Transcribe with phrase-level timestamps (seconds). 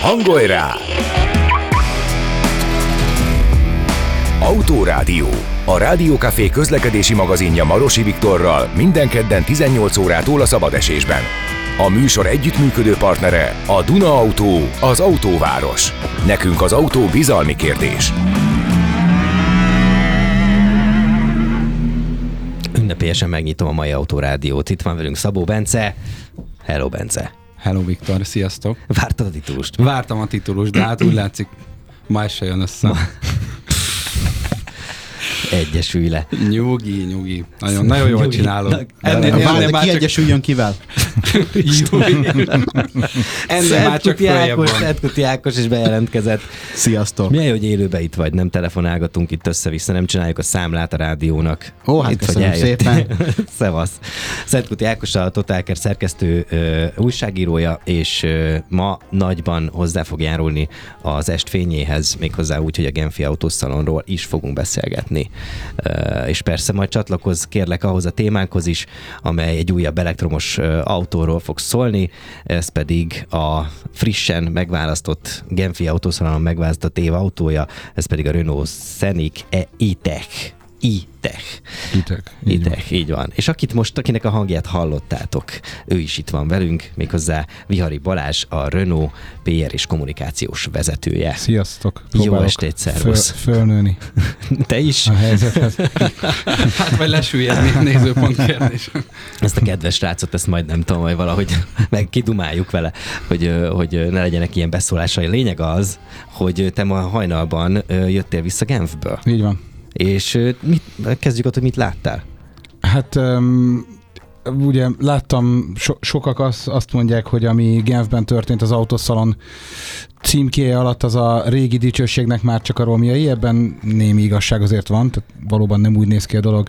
[0.00, 0.74] Hangolj rá!
[4.40, 5.28] Autórádió.
[5.64, 11.22] A Rádiókafé közlekedési magazinja Marosi Viktorral minden kedden 18 órától a szabadesésben.
[11.78, 15.92] A műsor együttműködő partnere a Duna Autó, az autóváros.
[16.26, 18.12] Nekünk az autó bizalmi kérdés.
[22.78, 24.70] Ünnepélyesen megnyitom a mai autórádiót.
[24.70, 25.94] Itt van velünk Szabó Bence.
[26.64, 27.41] Hello, Bence.
[27.62, 28.78] Hello Viktor, sziasztok!
[28.86, 29.76] Vártad a titulust?
[29.76, 31.48] Vártam a titulust, de hát úgy látszik,
[32.06, 32.88] ma se jön össze.
[32.88, 32.96] Ma...
[35.50, 36.26] Egyesülj le.
[36.48, 37.44] Nyugi, nyugi.
[37.58, 38.86] Nagyon, nagyon jól csinálod.
[39.00, 40.74] Ennél, ennél, ennél ki egyesüljön kivel?
[43.46, 46.40] Ennél már csak Ákos, Szentkuti Ákos is bejelentkezett.
[46.74, 47.30] Sziasztok.
[47.30, 51.72] Milyen hogy élőbe itt vagy, nem telefonálgatunk itt össze-vissza, nem csináljuk a számlát a rádiónak.
[51.86, 53.06] Ó, hát itt köszönöm szépen.
[53.58, 53.92] Szevasz.
[54.46, 60.68] Szentkuti Ákos a Totálker szerkesztő ö, újságírója, és ö, ma nagyban hozzá fog járulni
[61.02, 65.30] az est fényéhez, méghozzá úgy, hogy a Genfi Autószalonról is fogunk beszélgetni
[66.26, 68.86] és persze majd csatlakoz kérlek ahhoz a témánkhoz is,
[69.22, 70.58] amely egy újabb elektromos
[71.02, 72.10] autóról fog szólni,
[72.44, 73.60] ez pedig a
[73.92, 81.60] frissen megválasztott Genfi autószalon megválasztott év autója, ez pedig a Renault Scenic E-Tech ITEC.
[81.94, 82.18] ITEC.
[82.46, 82.98] Így ITEC, van.
[82.98, 83.30] így van.
[83.34, 85.44] És akit most, akinek a hangját hallottátok,
[85.86, 89.10] ő is itt van velünk, méghozzá Vihari Balázs, a Renault
[89.42, 91.34] PR és kommunikációs vezetője.
[91.34, 92.02] Sziasztok.
[92.12, 93.30] Jó estét, szervusz.
[93.30, 93.96] Föl, fölnőni.
[94.66, 95.06] Te is?
[95.06, 95.76] A helyzethez.
[96.78, 98.90] hát vagy lesüllyedni a nézőpont kérdés.
[99.40, 101.56] Ezt a kedves srácot, ezt majd nem tudom, hogy valahogy
[101.90, 102.92] meg kidumáljuk vele,
[103.28, 105.26] hogy, hogy ne legyenek ilyen beszólásai.
[105.26, 109.18] Lényeg az, hogy te ma hajnalban jöttél vissza Genfből.
[109.24, 109.70] Így van.
[109.92, 110.82] És mit,
[111.18, 112.22] kezdjük ott, hogy mit láttál?
[112.80, 113.86] Hát um,
[114.44, 119.36] ugye láttam, so, sokak azt, azt mondják, hogy ami Genfben történt az autószalon
[120.22, 125.10] címkéje alatt, az a régi dicsőségnek már csak a romjai, ebben némi igazság azért van,
[125.10, 126.68] tehát valóban nem úgy néz ki a dolog,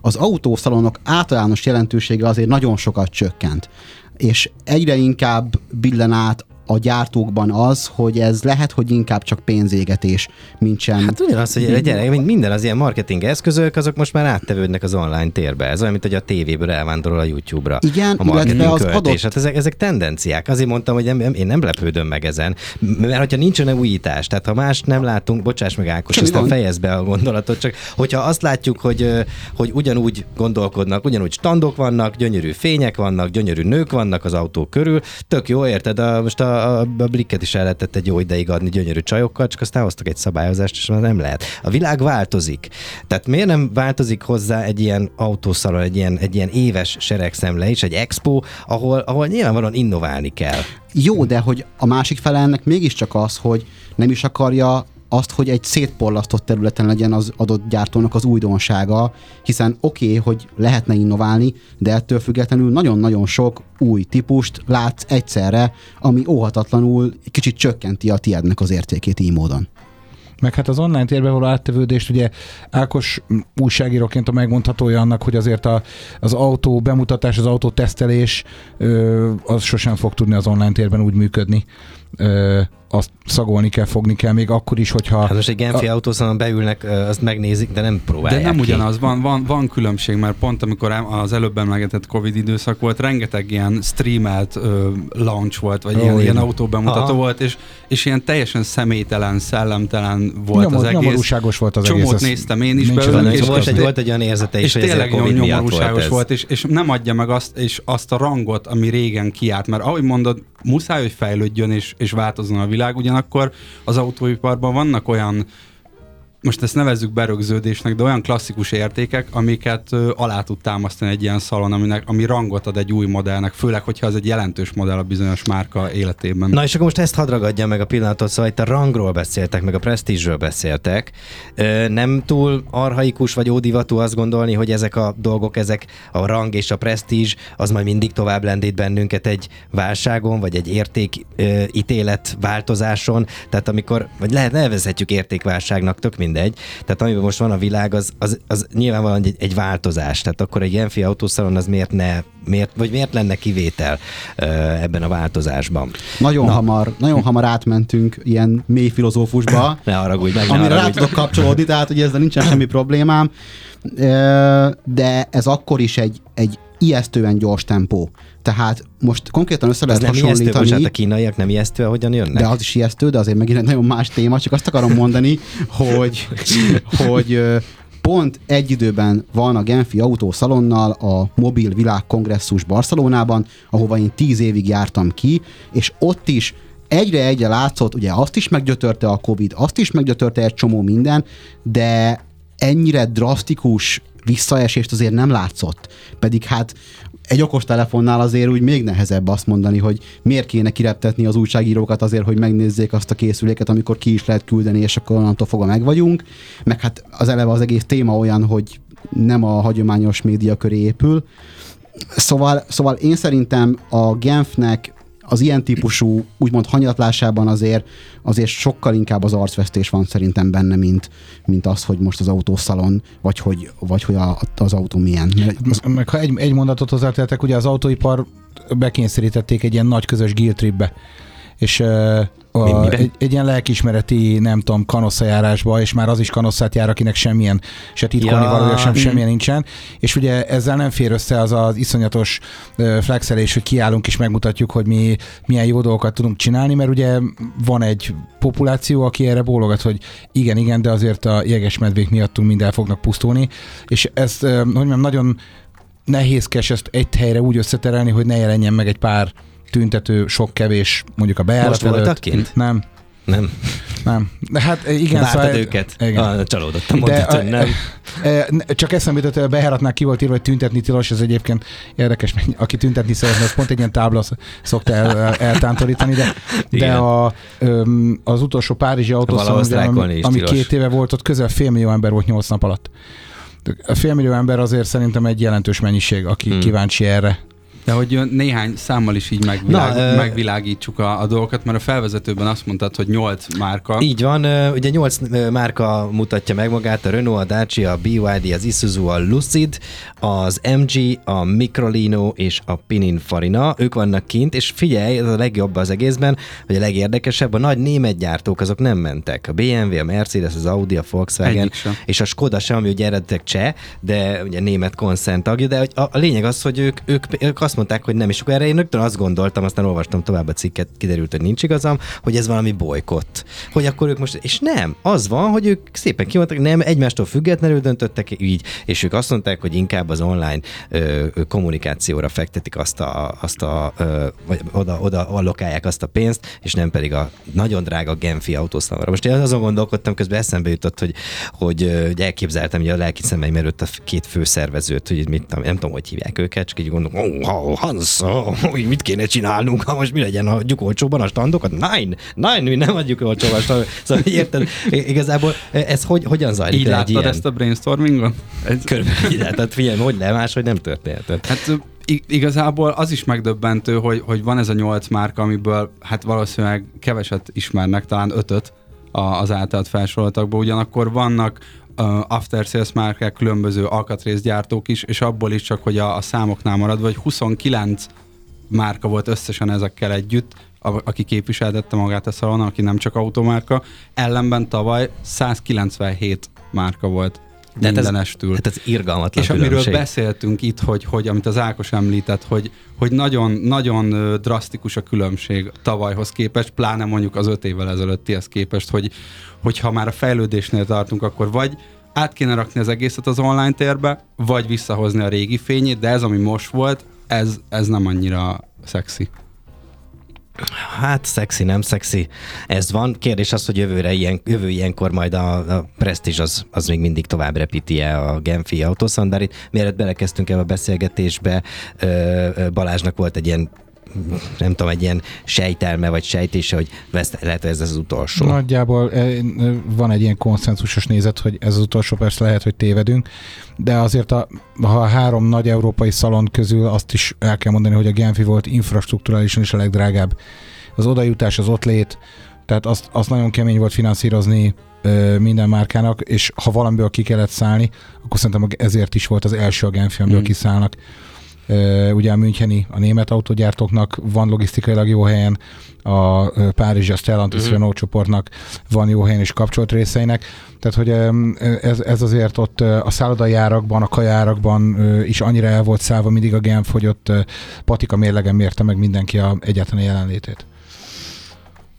[0.00, 3.68] az autószalonok általános jelentősége azért nagyon sokat csökkent.
[4.16, 10.28] És egyre inkább billen át a gyártókban az, hogy ez lehet, hogy inkább csak pénzégetés,
[10.58, 11.04] mint sem.
[11.04, 15.28] Hát ugyanaz, hogy gyere, minden az ilyen marketing eszközök, azok most már áttevődnek az online
[15.28, 15.66] térbe.
[15.66, 17.78] Ez olyan, mint hogy a tévéből elvándorol a YouTube-ra.
[17.80, 18.96] Igen, a illetve az költés.
[18.96, 19.20] adott...
[19.20, 20.48] Hát ezek, ezek tendenciák.
[20.48, 24.54] Azért mondtam, hogy nem, én nem lepődöm meg ezen, mert hogyha nincsen újítás, tehát ha
[24.54, 28.42] más nem látunk, bocsáss meg Ákos, Semmi aztán fejezd be a gondolatot, csak hogyha azt
[28.42, 29.10] látjuk, hogy,
[29.54, 35.00] hogy ugyanúgy gondolkodnak, ugyanúgy standok vannak, gyönyörű fények vannak, gyönyörű nők vannak az autó körül,
[35.28, 35.98] tök jó, érted?
[35.98, 39.46] A, most a, a, a blikket is el lehetett egy jó ideig adni gyönyörű csajokkal,
[39.46, 41.44] csak aztán hoztak egy szabályozást, és már nem lehet.
[41.62, 42.68] A világ változik.
[43.06, 47.82] Tehát miért nem változik hozzá egy ilyen autószalon, egy ilyen, egy ilyen éves seregszemle is,
[47.82, 50.60] egy expo, ahol, ahol nyilvánvalóan innoválni kell.
[50.92, 53.66] Jó, de hogy a másik fele ennek mégiscsak az, hogy
[53.96, 59.12] nem is akarja azt, hogy egy szétporlasztott területen legyen az adott gyártónak az újdonsága,
[59.44, 65.72] hiszen oké, okay, hogy lehetne innoválni, de ettől függetlenül nagyon-nagyon sok új típust látsz egyszerre,
[66.00, 69.68] ami óhatatlanul kicsit csökkenti a tiédnek az értékét így módon.
[70.40, 72.30] Meg hát az online térbe való áttevődést, ugye
[72.70, 73.22] Ákos
[73.60, 75.82] újságíróként a megmondhatója annak, hogy azért a,
[76.20, 78.44] az autó bemutatás, az autó tesztelés,
[79.44, 81.64] az sosem fog tudni az online térben úgy működni.
[82.94, 85.20] Azt szagolni kell, fogni kell, még akkor is, hogyha...
[85.20, 88.60] Hát most egy Genfi autószalon beülnek, azt megnézik, de nem De próbálják nem ki.
[88.60, 93.50] ugyanaz, van, van, van különbség, mert pont amikor az előbb emlegetett Covid időszak volt, rengeteg
[93.50, 97.12] ilyen streamelt ö, launch volt, vagy Ó, ilyen, ilyen autóbemutató Aha.
[97.12, 97.56] volt, és,
[97.88, 101.00] és ilyen teljesen személytelen, szellemtelen volt Nyomor- az egész.
[101.00, 104.08] nyomorúságos volt az Csomót egész, ez néztem én is belőle, és, volt, egy, volt egy
[104.08, 106.08] olyan érzete is, és hogy a tényleg Covid volt nyomorúságos ez.
[106.08, 109.82] volt, és, és nem adja meg azt, és azt a rangot, ami régen kiállt, mert
[109.82, 113.52] ahogy mondod, muszáj, hogy fejlődjön és, és változzon a világ, ugyanakkor
[113.84, 115.46] az autóiparban vannak olyan
[116.42, 121.38] most ezt nevezzük berögződésnek, de olyan klasszikus értékek, amiket ö, alá tud támasztani egy ilyen
[121.38, 125.02] szalon, aminek, ami rangot ad egy új modellnek, főleg, hogyha az egy jelentős modell a
[125.02, 126.50] bizonyos márka életében.
[126.50, 129.62] Na és akkor most ezt hadd ragadja meg a pillanatot, szóval itt a rangról beszéltek,
[129.62, 131.10] meg a presztízsről beszéltek.
[131.54, 136.54] Ö, Nem túl arhaikus vagy ódivatú azt gondolni, hogy ezek a dolgok, ezek a rang
[136.54, 143.26] és a presztízs, az majd mindig tovább lendít bennünket egy válságon, vagy egy értékítélet változáson.
[143.48, 146.54] Tehát amikor, vagy lehet nevezhetjük értékválságnak, tök mindegy.
[146.84, 150.20] Tehát amiben most van a világ, az, az, az nyilvánvalóan egy, egy változás.
[150.20, 153.98] Tehát akkor egy Genfi autószalon az miért ne, miért, vagy miért lenne kivétel
[154.82, 155.90] ebben a változásban?
[156.18, 161.10] Nagyon, hamar, nagyon hamar átmentünk ilyen mély filozófusba, Ne haragudj meg, ne amire rá tudok
[161.10, 163.30] kapcsolódni, tehát hogy ezzel nincsen semmi problémám,
[164.84, 168.10] de ez akkor is egy, egy ijesztően gyors tempó.
[168.42, 172.42] Tehát most konkrétan össze lehet nem ijesztő, bocsánat, hasonlítani, a kínaiak nem ijesztő, ahogyan jönnek?
[172.42, 175.38] de az is ijesztő, de azért megint egy nagyon más téma, csak azt akarom mondani,
[175.68, 176.28] hogy,
[177.06, 177.40] hogy
[178.00, 184.40] pont egy időben van a Genfi autószalonnal a Mobil Világ Kongresszus Barcelonában, ahova én tíz
[184.40, 185.40] évig jártam ki,
[185.72, 186.54] és ott is
[186.88, 191.24] egyre egyre látszott, ugye azt is meggyötörte a Covid, azt is meggyötörte egy csomó minden,
[191.62, 192.20] de
[192.56, 195.88] ennyire drasztikus visszaesést azért nem látszott.
[196.18, 196.74] Pedig hát
[197.22, 202.02] egy okos telefonnál azért úgy még nehezebb azt mondani, hogy miért kéne kireptetni az újságírókat
[202.02, 205.66] azért, hogy megnézzék azt a készüléket, amikor ki is lehet küldeni, és akkor onnantól fogva
[205.66, 206.22] meg vagyunk.
[206.64, 211.24] Meg hát az eleve az egész téma olyan, hogy nem a hagyományos média köré épül.
[212.16, 214.92] Szóval, szóval én szerintem a Genfnek
[215.32, 217.88] az ilyen típusú, úgymond hanyatlásában azért,
[218.22, 221.10] azért sokkal inkább az arcvesztés van szerintem benne, mint,
[221.46, 225.32] mint az, hogy most az autószalon, vagy hogy, vagy hogy a, az autó milyen.
[225.70, 228.26] Az, Meg ha egy, egy mondatot hozzátettek, ugye az autóipar
[228.78, 230.92] bekényszerítették egy ilyen nagy közös guild tripbe.
[231.58, 231.82] És
[232.54, 237.14] a, egy, egy ilyen lelkismereti, nem tudom, kanosszajárásba, és már az is kanosszát jár, akinek
[237.14, 237.60] semmilyen,
[237.94, 238.94] se titkolni Ja, ja, valója, sem mm.
[238.94, 239.64] semmilyen nincsen.
[239.98, 242.40] És ugye ezzel nem fér össze az az iszonyatos
[243.00, 245.16] flexelés, hogy kiállunk és megmutatjuk, hogy mi
[245.46, 247.18] milyen jó dolgokat tudunk csinálni, mert ugye
[247.64, 249.98] van egy populáció, aki erre bólogat, hogy
[250.32, 253.48] igen, igen, de azért a jegesmedvék miattunk mind el fognak pusztulni.
[253.86, 255.36] És ezt, hogy mondjam, nagyon
[256.04, 259.32] nehézkes ezt egy helyre úgy összeterelni, hogy ne jelenjen meg egy pár
[259.72, 262.18] tüntető, sok kevés, mondjuk a bejárat Most előtt.
[262.18, 262.54] kint?
[262.54, 262.82] Nem,
[263.24, 263.50] Nem.
[264.04, 264.30] nem.
[264.40, 265.96] De hát igen, Vártad őket?
[265.98, 266.24] Igen.
[266.24, 267.68] Ah, csalódottam, De, mondtad, hogy nem.
[268.22, 271.64] E, ne- Csak eszembe jutott, a bejáratnál ki volt írva, hogy tüntetni tilos, ez egyébként
[271.94, 276.14] érdekes, mert aki tüntetni szeretne, az pont egy ilyen tábla sz- szokta el, el- eltántorítani,
[276.14, 276.34] de,
[276.70, 277.32] de a,
[278.24, 282.48] az utolsó Párizsi autószalon, ami, ami két éve volt, ott közel félmillió ember volt nyolc
[282.48, 282.90] nap alatt.
[283.86, 286.60] A félmillió ember azért szerintem egy jelentős mennyiség, aki hmm.
[286.60, 287.38] kíváncsi erre.
[287.84, 292.46] De hogy néhány számmal is így megvilág, Na, megvilágítsuk a, a dolgokat, mert a felvezetőben
[292.46, 294.00] azt mondtad, hogy 8 márka.
[294.00, 298.52] Így van, ugye nyolc ö, márka mutatja meg magát, a Renault, a Dacia, a BYD,
[298.52, 299.78] az Isuzu, a Lucid,
[300.20, 305.76] az MG, a Microlino és a Pininfarina, ők vannak kint, és figyelj, ez a legjobb
[305.76, 306.36] az egészben,
[306.66, 309.48] hogy a legérdekesebb, a nagy német gyártók azok nem mentek.
[309.48, 311.70] A BMW, a Mercedes, az Audi, a Volkswagen,
[312.04, 316.00] és a Skoda sem, ami ugye eredetileg cseh, de ugye német konszent tagja, de a,
[316.00, 318.76] a lényeg az, hogy ők, ők, ők azt mondták, hogy nem, és akkor erre én
[318.76, 322.72] rögtön azt gondoltam, aztán olvastam tovább a cikket, kiderült, hogy nincs igazam, hogy ez valami
[322.72, 323.44] bolykott.
[323.72, 327.80] Hogy akkor ők most, és nem, az van, hogy ők szépen kimondtak, nem, egymástól függetlenül
[327.80, 333.34] döntöttek így, és ők azt mondták, hogy inkább az online ö, kommunikációra fektetik azt a,
[333.40, 337.84] azt a ö, vagy oda, oda allokálják azt a pénzt, és nem pedig a nagyon
[337.84, 339.10] drága Genfi autószalomra.
[339.10, 341.14] Most én azon gondolkodtam, közben eszembe jutott, hogy,
[341.52, 345.74] hogy, hogy elképzeltem hogy a lelki szemeim előtt a két főszervezőt, hogy mit, tudom, nem
[345.74, 348.20] tudom, hogy hívják őket, csak így gondolom, oh, Hans,
[348.62, 351.70] hogy mit kéne csinálnunk, ha most mi legyen, adjuk olcsóban a standokat?
[351.70, 353.92] Nein, nein, mi nem adjuk olcsóban a standokat.
[354.04, 357.24] Szóval érted, igazából ez hogy, hogyan zajlik így láttad ilyen?
[357.24, 358.34] ezt a brainstormingon?
[358.64, 361.46] Ez, Körülbelül tehát figyelj, hogy le, máshogy nem történhet.
[361.46, 361.80] Hát
[362.26, 367.50] igazából az is megdöbbentő, hogy, hogy van ez a nyolc márka, amiből hát valószínűleg keveset
[367.52, 368.72] ismernek, talán ötöt
[369.12, 371.58] az általad felsoroltakból, ugyanakkor vannak
[372.28, 377.06] after sales márkák, különböző alkatrészgyártók is, és abból is csak, hogy a, a számoknál maradva,
[377.06, 378.06] hogy 29
[378.68, 383.82] márka volt összesen ezekkel együtt, a, aki képviseltette magát a szalonon, aki nem csak automárka,
[384.14, 387.40] ellenben tavaly 197 márka volt
[387.74, 388.54] De hát ez- mindenestül.
[388.54, 389.92] Hát ez irgalmatlan És amiről különbség.
[389.94, 395.72] beszéltünk itt, hogy, hogy amit az Ákos említett, hogy, hogy nagyon, nagyon drasztikus a különbség
[395.82, 399.10] tavalyhoz képest, pláne mondjuk az öt évvel ezelőttihez képest, hogy,
[399.62, 401.72] hogy ha már a fejlődésnél tartunk, akkor vagy
[402.14, 406.22] át kéne rakni az egészet az online térbe, vagy visszahozni a régi fényét, de ez,
[406.22, 409.28] ami most volt, ez, ez nem annyira szexi.
[411.00, 412.28] Hát szexi, nem szexi.
[412.66, 413.16] Ez van.
[413.18, 417.26] Kérdés az, hogy jövőre ilyen, jövő ilyenkor majd a, a Prestige az, az még mindig
[417.26, 419.54] tovább repíti-e a Genfi autószandárit.
[419.70, 421.62] Mielőtt belekezdtünk ebbe a beszélgetésbe,
[422.72, 423.70] Balázsnak volt egy ilyen
[424.58, 428.46] nem tudom, egy ilyen sejtelme vagy sejtése, hogy vesz, lehet, hogy ez az utolsó.
[428.46, 429.38] Nagyjából eh,
[429.84, 433.28] van egy ilyen konszenzusos nézet, hogy ez az utolsó, persze lehet, hogy tévedünk,
[433.76, 434.48] de azért a,
[434.82, 438.42] ha a három nagy európai szalon közül azt is el kell mondani, hogy a Genfi
[438.42, 440.36] volt infrastruktúrálisan is a legdrágább.
[440.96, 442.18] Az odajutás, az ott lét,
[442.66, 447.48] tehát azt, azt nagyon kemény volt finanszírozni ö, minden márkának, és ha valamiből ki kellett
[447.50, 447.90] szállni,
[448.24, 450.44] akkor szerintem ezért is volt az első a Genfi, amiből Mm.
[450.44, 450.94] kiszállnak.
[452.12, 455.58] Ugye a Müncheni, a német autógyártóknak van logisztikailag jó helyen,
[456.02, 457.70] a Párizsi, a Stellantis Mhm.
[457.72, 458.48] Renault csoportnak
[458.90, 460.44] van jó helyen is kapcsolt részeinek.
[460.80, 461.08] Tehát, hogy
[461.82, 466.54] ez, ez azért ott a szállodai árakban, a kajárakban is annyira el volt szállva mindig
[466.54, 467.32] a Genf, hogy ott
[467.84, 470.66] patika mérlegen mérte meg mindenki a egyáltalán jelenlétét.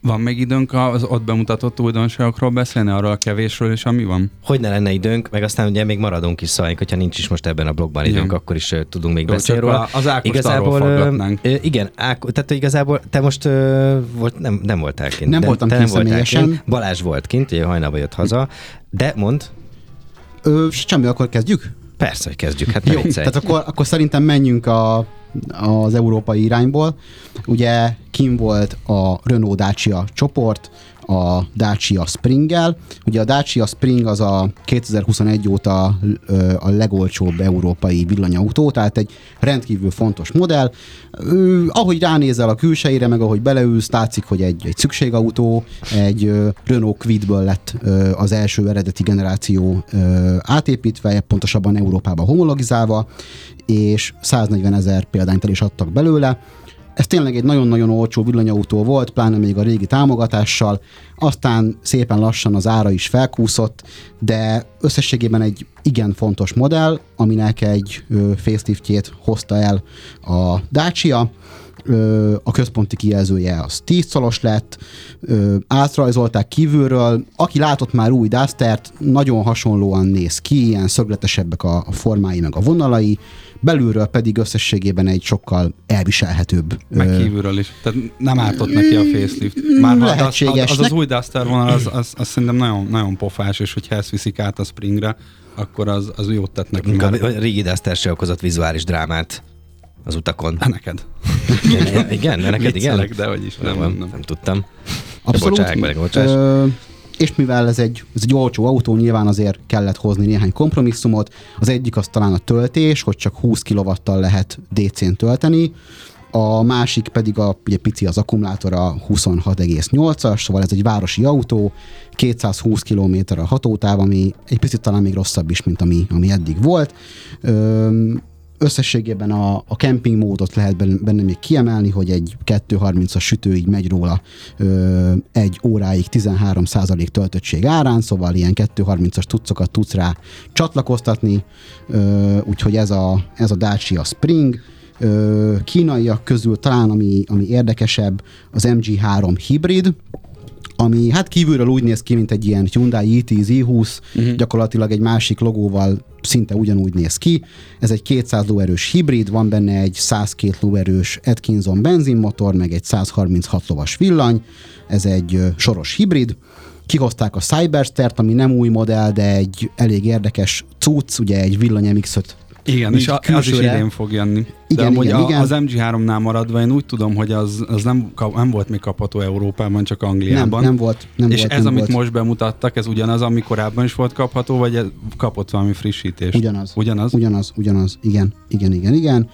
[0.03, 4.31] Van még időnk az ott bemutatott újdonságokról beszélni, arról a kevésről, és ami van?
[4.43, 7.45] Hogy ne lenne időnk, meg aztán ugye még maradunk is szóval, hogyha nincs is most
[7.45, 8.37] ebben a blogban időnk, Igen.
[8.37, 9.87] akkor is ö, tudunk még Jó, beszélni róla.
[9.93, 14.79] az Ákost Igazából, arról ö, igen, Áko, tehát igazából te most ö, volt, nem, nem
[14.79, 15.29] voltál kint.
[15.29, 16.23] Nem de, voltam te kint nem voltál.
[16.23, 16.63] Kint.
[16.67, 18.47] Balázs volt kint, ugye hajnalba jött haza,
[18.89, 19.43] de mond,
[20.43, 21.71] Ö, semmi, akkor kezdjük?
[21.97, 23.27] Persze, hogy kezdjük, hát Jó, viccelj.
[23.27, 25.05] tehát akkor, akkor szerintem menjünk a,
[25.51, 26.95] az európai irányból.
[27.45, 30.71] Ugye kim volt a Renault Dacia csoport,
[31.07, 32.77] a Dacia Springgel.
[33.05, 35.99] Ugye a Dacia Spring az a 2021 óta
[36.59, 40.71] a legolcsóbb európai villanyautó, tehát egy rendkívül fontos modell.
[41.67, 45.63] Ahogy ránézel a külsejére, meg ahogy beleülsz, látszik, hogy egy, egy szükségautó,
[45.95, 46.31] egy
[46.65, 47.75] Renault Quidből lett
[48.15, 49.83] az első eredeti generáció
[50.39, 53.07] átépítve, pontosabban Európába homologizálva,
[53.65, 56.39] és 140 ezer példányt el is adtak belőle.
[56.93, 60.81] Ez tényleg egy nagyon-nagyon olcsó villanyautó volt, pláne még a régi támogatással,
[61.15, 63.83] aztán szépen lassan az ára is felkúszott,
[64.19, 68.03] de összességében egy igen fontos modell, aminek egy
[68.35, 69.83] faceliftjét hozta el
[70.21, 71.31] a Dacia,
[72.43, 74.77] a központi kijelzője az 10 szolos lett,
[75.67, 82.39] átrajzolták kívülről, aki látott már új Dustert, nagyon hasonlóan néz ki, ilyen szögletesebbek a formái
[82.39, 83.19] meg a vonalai,
[83.63, 86.77] belülről pedig összességében egy sokkal elviselhetőbb.
[86.89, 87.71] Meg kívülről is.
[87.83, 89.57] Tehát nem ártott neki a facelift.
[89.81, 90.71] Már ha az, az, lehetséges.
[90.71, 94.09] az, az új Duster vonal, az, az, az szerintem nagyon, nagyon pofás, és hogyha ezt
[94.09, 95.15] viszik át a Springre,
[95.55, 96.95] akkor az, az jót tett neki.
[96.97, 99.43] a régi Duster se okozott vizuális drámát
[100.03, 100.57] az utakon.
[100.59, 101.05] Hát neked.
[101.63, 102.71] Igen, igen, neked igen?
[102.71, 103.57] Viccelek, de hogy is.
[103.57, 104.21] Nem, Nem, nem, nem.
[104.21, 104.65] tudtam.
[105.23, 105.57] Abszolút.
[105.57, 106.29] Bocsáss meg, bocsáss.
[106.29, 106.65] Ö,
[107.17, 111.33] és mivel ez egy, ez egy olcsó autó, nyilván azért kellett hozni néhány kompromisszumot.
[111.59, 115.71] Az egyik az talán a töltés, hogy csak 20 kW-tal lehet DC-n tölteni,
[116.35, 121.71] a másik pedig a ugye pici az akkumulátor, a 26,8-as, szóval ez egy városi autó,
[122.11, 126.63] 220 km a hatótáv, ami egy picit talán még rosszabb is, mint ami, ami eddig
[126.63, 126.93] volt.
[127.41, 128.21] Öm,
[128.63, 133.89] összességében a, a camping módot lehet benne még kiemelni, hogy egy 230-as sütő így megy
[133.89, 134.21] róla
[134.57, 140.17] ö, egy óráig 13% töltöttség árán, szóval ilyen 230-as tucokat tudsz rá
[140.53, 141.43] csatlakoztatni,
[141.87, 144.59] ö, úgyhogy ez a, ez a Dacia Spring,
[144.99, 149.93] ö, kínaiak közül talán ami, ami érdekesebb, az MG3 hibrid,
[150.75, 154.35] ami hát kívülről úgy néz ki, mint egy ilyen Hyundai i10, i20, uh-huh.
[154.35, 157.43] gyakorlatilag egy másik logóval szinte ugyanúgy néz ki.
[157.79, 163.67] Ez egy 200 lóerős hibrid, van benne egy 102 lóerős Atkinson benzinmotor, meg egy 136
[163.67, 164.41] lovas villany,
[164.87, 166.35] ez egy soros hibrid.
[166.85, 171.95] Kihozták a Cyberster-t, ami nem új modell, de egy elég érdekes cucc, ugye egy villany
[171.95, 172.17] mx
[172.65, 173.37] igen, és külsőre.
[173.37, 174.45] az is idén fog jönni.
[174.67, 175.41] Igen, De igen, a, igen.
[175.41, 179.83] az MG3-nál maradva én úgy tudom, hogy az, az nem, nem volt még kapható Európában,
[179.83, 180.61] csak Angliában.
[180.61, 181.07] Nem, nem volt.
[181.15, 181.97] Nem és volt, ez, nem amit volt.
[181.97, 184.85] most bemutattak, ez ugyanaz, ami korábban is volt kapható, vagy ez
[185.17, 186.35] kapott valami frissítést?
[186.35, 186.71] Ugyanaz.
[186.75, 187.13] Ugyanaz?
[187.13, 187.97] Ugyanaz, ugyanaz.
[188.01, 189.29] Igen, igen, igen, igen.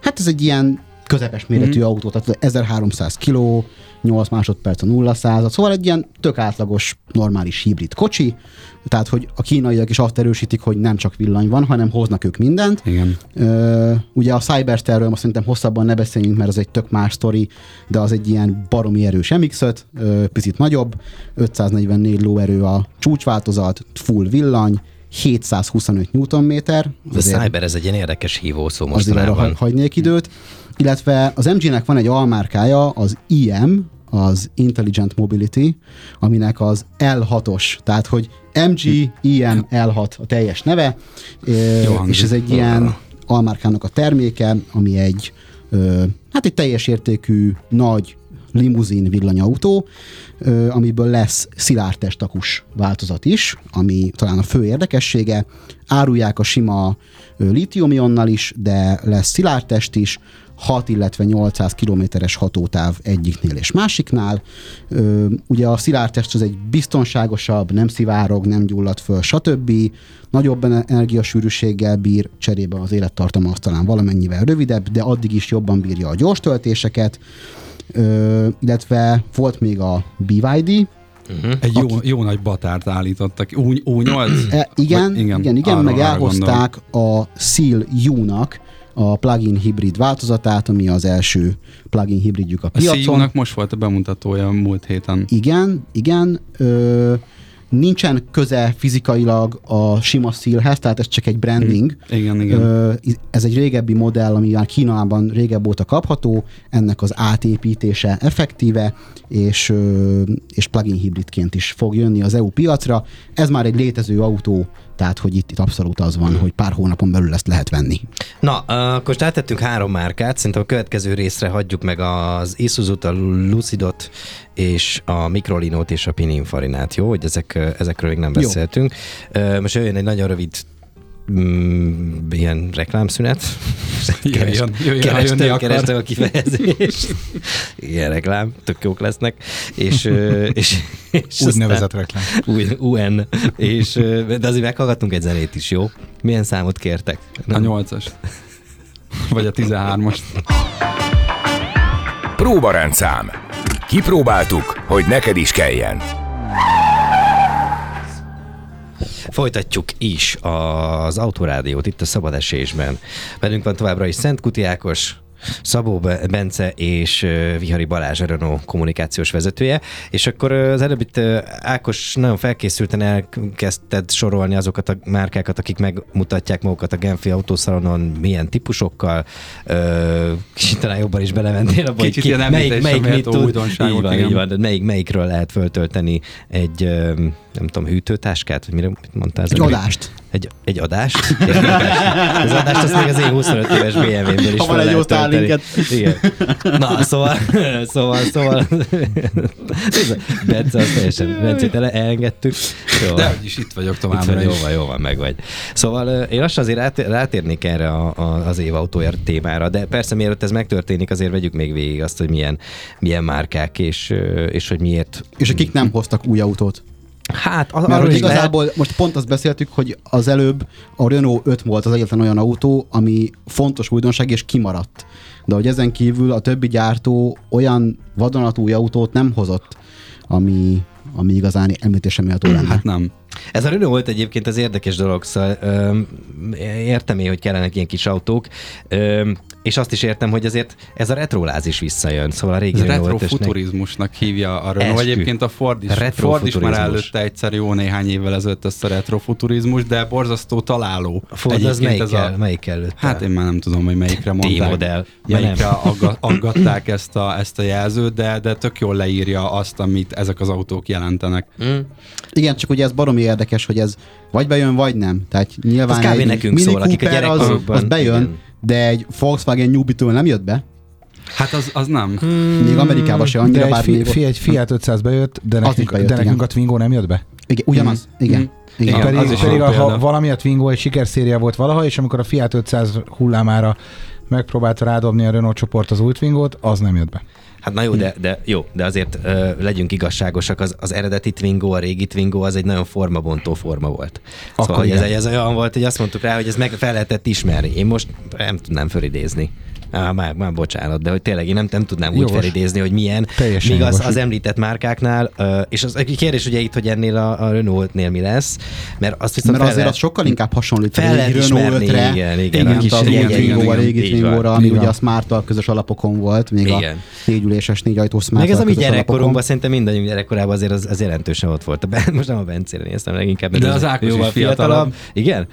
[0.00, 1.82] Hát ez egy ilyen közepes méretű mm.
[1.82, 3.64] autó, tehát 1300 kiló,
[4.02, 8.34] 8 másodperc a 0 század, szóval egy ilyen tök átlagos, normális hibrid kocsi,
[8.88, 12.36] tehát hogy a kínaiak is azt erősítik, hogy nem csak villany van, hanem hoznak ők
[12.36, 12.82] mindent.
[12.84, 13.16] Igen.
[13.34, 17.48] Ö, ugye a Cybersterről most szerintem hosszabban ne beszéljünk, mert az egy tök más sztori,
[17.88, 20.94] de az egy ilyen baromi erős MX-5, ö, picit nagyobb,
[21.34, 26.52] 544 lóerő a csúcsváltozat, full villany, 725 Nm.
[27.14, 29.36] A Cyber, ez egy ilyen érdekes hívó szó azért mostanában.
[29.44, 30.30] hagy- hagynék időt.
[30.76, 33.84] Illetve az MG-nek van egy almárkája, az IM,
[34.14, 35.76] az Intelligent Mobility,
[36.20, 38.28] aminek az L6-os, tehát hogy
[38.68, 38.84] MG,
[39.20, 40.96] IM, L6 a teljes neve,
[41.40, 45.32] Ö, és ez egy ilyen almárkának a terméke, ami egy
[46.32, 48.16] hát egy teljes értékű, nagy
[48.52, 49.86] limuzin villanyautó,
[50.68, 55.46] amiből lesz szilárd testakus változat is, ami talán a fő érdekessége.
[55.86, 56.96] Árulják a sima
[57.36, 60.18] ö, lítiumionnal is, de lesz szilárd test is,
[60.56, 64.42] 6, illetve 800 kilométeres hatótáv egyiknél és másiknál.
[64.88, 69.72] Ö, ugye a szilárd test az egy biztonságosabb, nem szivárog, nem gyullad föl, stb.
[70.30, 75.80] Nagyobb ener- energiasűrűséggel bír, cserébe az élettartama az talán valamennyivel rövidebb, de addig is jobban
[75.80, 77.18] bírja a gyors töltéseket.
[77.92, 80.88] Ö, illetve volt még a BYD,
[81.60, 83.50] Egy jó, jó nagy batárt állítottak.
[83.56, 84.52] U, U8?
[84.52, 88.60] E, igen, Vagy- igen, igen, igen meg elhozták a Seal U-nak
[88.94, 91.54] a plug-in hibrid változatát, ami az első
[91.90, 93.02] plug-in hibridjük a A piacon.
[93.02, 95.24] CU-nak most volt a bemutatója múlt héten.
[95.28, 96.40] Igen, igen.
[96.56, 97.14] Ö,
[97.68, 101.96] nincsen köze fizikailag a sima szílhez, tehát ez csak egy branding.
[102.10, 102.60] Igen, igen.
[102.60, 102.92] Ö,
[103.30, 108.94] ez egy régebbi modell, ami már Kínában régebb óta kapható, ennek az átépítése effektíve,
[109.28, 110.22] és, ö,
[110.54, 113.04] és plug-in hibridként is fog jönni az EU piacra.
[113.34, 117.10] Ez már egy létező autó, tehát hogy itt, itt abszolút az van, hogy pár hónapon
[117.10, 118.00] belül ezt lehet venni.
[118.40, 123.12] Na, akkor most áttettünk három márkát, szerintem a következő részre hagyjuk meg az Isuzu-t, a
[123.50, 124.10] Lucidot,
[124.54, 127.08] és a Microlinót és a Pininfarinát, jó?
[127.08, 128.40] Hogy ezek, ezekről még nem Jó.
[128.40, 128.92] beszéltünk.
[129.32, 130.50] Ö, Most jöjjön egy nagyon rövid
[131.32, 133.42] mm, ilyen reklámszünet.
[134.22, 137.14] Jöjjön, jöjjön, ha jönni kerestem, kerestem a kifejezést.
[137.76, 139.34] Ilyen reklám, tök jók lesznek.
[139.74, 140.04] És,
[140.52, 140.78] és,
[141.10, 142.22] és Úgynevezett reklám.
[142.46, 143.26] új, UN.
[143.56, 143.92] És,
[144.38, 145.90] de azért meghallgattunk egy zenét is, jó?
[146.22, 147.18] Milyen számot kértek?
[147.48, 148.06] A 8-as.
[149.30, 150.18] Vagy a 13-as.
[152.36, 153.30] Próbarendszám.
[153.88, 156.23] Kipróbáltuk, hogy neked is kelljen.
[159.30, 162.98] Folytatjuk is az Autorádiót itt a Szabad Esésben.
[163.40, 165.16] Velünk van továbbra is Szent Kuti Ákos,
[165.62, 167.26] Szabó Be- Bence és
[167.58, 171.18] Vihari Balázs a Renault kommunikációs vezetője, és akkor az előbb itt
[171.60, 178.48] Ákos nagyon felkészülten elkezdted sorolni azokat a márkákat, akik megmutatják magukat a Genfi autószalonon, milyen
[178.50, 179.24] típusokkal,
[180.54, 184.26] kicsit talán jobban is belementél abba, Kicsit ki- melyik, melyik mit tud, így van, igen.
[184.28, 186.88] így van, melyik, melyikről lehet föltölteni egy,
[187.58, 189.44] nem tudom, hűtőtáskát, vagy mire mit mondtál?
[189.44, 190.10] az Egy adást.
[190.30, 191.36] Egy, egy adást?
[191.40, 192.44] Egy adást.
[192.44, 195.02] Az adást azt még az én 25 éves BMW-ből is Ha van egy.
[195.02, 195.62] Starlinket.
[195.90, 196.14] Igen.
[196.62, 197.36] Na, szóval,
[197.84, 198.66] szóval, szóval,
[200.46, 202.54] Bence, azt teljesen, Bencét ele- elengedtük.
[203.08, 205.34] Jó, De is itt vagyok itt továbbra van, jó van, jó van, meg vagy.
[205.74, 210.14] Szóval én lassan azért rát, rátérnék erre a, a, az év autóért témára, de persze
[210.14, 212.58] mielőtt ez megtörténik, azért vegyük még végig azt, hogy milyen,
[212.98, 214.14] milyen márkák, és,
[214.50, 216.82] és hogy miért És akik nem hoztak új autót.
[217.32, 221.08] Hát az, Mert hogy is lehet, igazából most pont azt beszéltük, hogy az előbb a
[221.08, 225.06] Renault 5 volt az egyetlen olyan autó, ami fontos újdonság és kimaradt.
[225.44, 229.76] De hogy ezen kívül a többi gyártó olyan vadonatúj autót nem hozott,
[230.22, 230.82] ami,
[231.14, 232.68] ami igazán említésem méltó lenne.
[232.68, 233.10] Hát nem.
[233.52, 236.06] Ez a Renault volt egyébként az érdekes dolog, szóval öm,
[236.62, 238.46] értem én, hogy kellenek ilyen kis autók,
[238.88, 242.80] öm, és azt is értem, hogy azért ez a retroláz is visszajön, szóval a régi
[242.80, 244.98] Ez Renault 5-ösnek- retrofuturizmusnak hívja a Renault.
[244.98, 245.10] Eskü.
[245.10, 248.88] Egyébként a Ford is, Ford is már előtte egyszer jó néhány évvel ezelőtt ezt a
[248.88, 251.22] retrofuturizmus, de borzasztó találó.
[251.30, 252.92] A Ford az Egyébként melyik, ez kell, melyik előtt?
[252.96, 254.66] Hát én már nem tudom, hogy melyikre mondták.
[254.68, 255.06] T-modell.
[255.26, 259.80] Ja, melyikre agga, aggatták ezt a, ezt a jelzőt, de, de tök jól leírja azt,
[259.80, 261.46] amit ezek az autók jelentenek.
[261.64, 261.78] Mm.
[262.32, 263.94] Igen, csak ugye ez baromi érdekes, hogy ez
[264.30, 265.22] vagy bejön, vagy nem.
[265.28, 266.18] Tehát nyilván Ez kb.
[266.20, 268.38] egy nekünk Mini szól, akik a Cooper az, gyerekkorukban- az bejön, igen.
[268.60, 270.64] de egy Volkswagen Newbitől nem jött be.
[271.36, 272.18] Hát az, az nem.
[272.64, 275.58] Még Amerikában se annyira, De egy, bár fi, még fi, egy Fiat 500 bejött, de
[275.58, 276.44] nekünk, bejött, de nekünk igen.
[276.44, 277.22] a Twingo nem jött be.
[277.46, 278.08] Igen, ugyanaz.
[278.18, 278.24] Mhm.
[278.24, 278.40] Igen.
[278.40, 278.50] Mhm.
[278.78, 278.94] Igen.
[278.94, 282.18] Igen, pedig az pedig a, ha valami a Twingo egy sikerszéria volt valaha, és amikor
[282.18, 283.76] a Fiat 500 hullámára
[284.28, 287.22] megpróbálta rádobni a Renault csoport az új Twingot, az nem jött be.
[287.64, 291.70] Hát na jó, de, de jó, de azért ö, legyünk igazságosak, az, az eredeti Twingo,
[291.70, 294.20] a régi Twingo, az egy nagyon formabontó forma volt.
[294.52, 296.92] Akkor szóval hogy ez, ez olyan volt, hogy azt mondtuk rá, hogy ez meg fel
[296.92, 297.72] lehetett ismerni.
[297.76, 299.50] Én most nem tudnám fölidézni.
[299.94, 302.34] Á, már, már bocsánat, de hogy tényleg én nem, nem tudnám úgy Jogos.
[302.36, 303.26] felidézni, hogy milyen.
[303.36, 305.30] Teljesen Míg az, az említett márkáknál,
[305.68, 308.58] és az egy kérdés ugye itt, hogy ennél a, a Renault-nél mi lesz,
[308.98, 312.10] mert azt viszont Mert fel azért az sokkal inkább hasonlít fel a lehet ismerni, 5-re,
[312.10, 314.10] igen, igen, Igen, új igen, Twingo, igen, a régi.
[314.10, 316.94] Twingo-ra, ami ugye a smart közös alapokon volt, még Igen.
[316.96, 320.86] a négyüléses, négy ajtós smart Meg ez a mi gyerekkorunkban, szerintem mindannyiunk gyerekkorában azért az,
[320.90, 321.84] az jelentősen ott volt.
[321.84, 323.56] A Ben- Most nem a Bencére néztem leginkább.
[323.56, 324.94] De az Ákos jóval is fiatalabb.
[325.12, 325.46] Igen?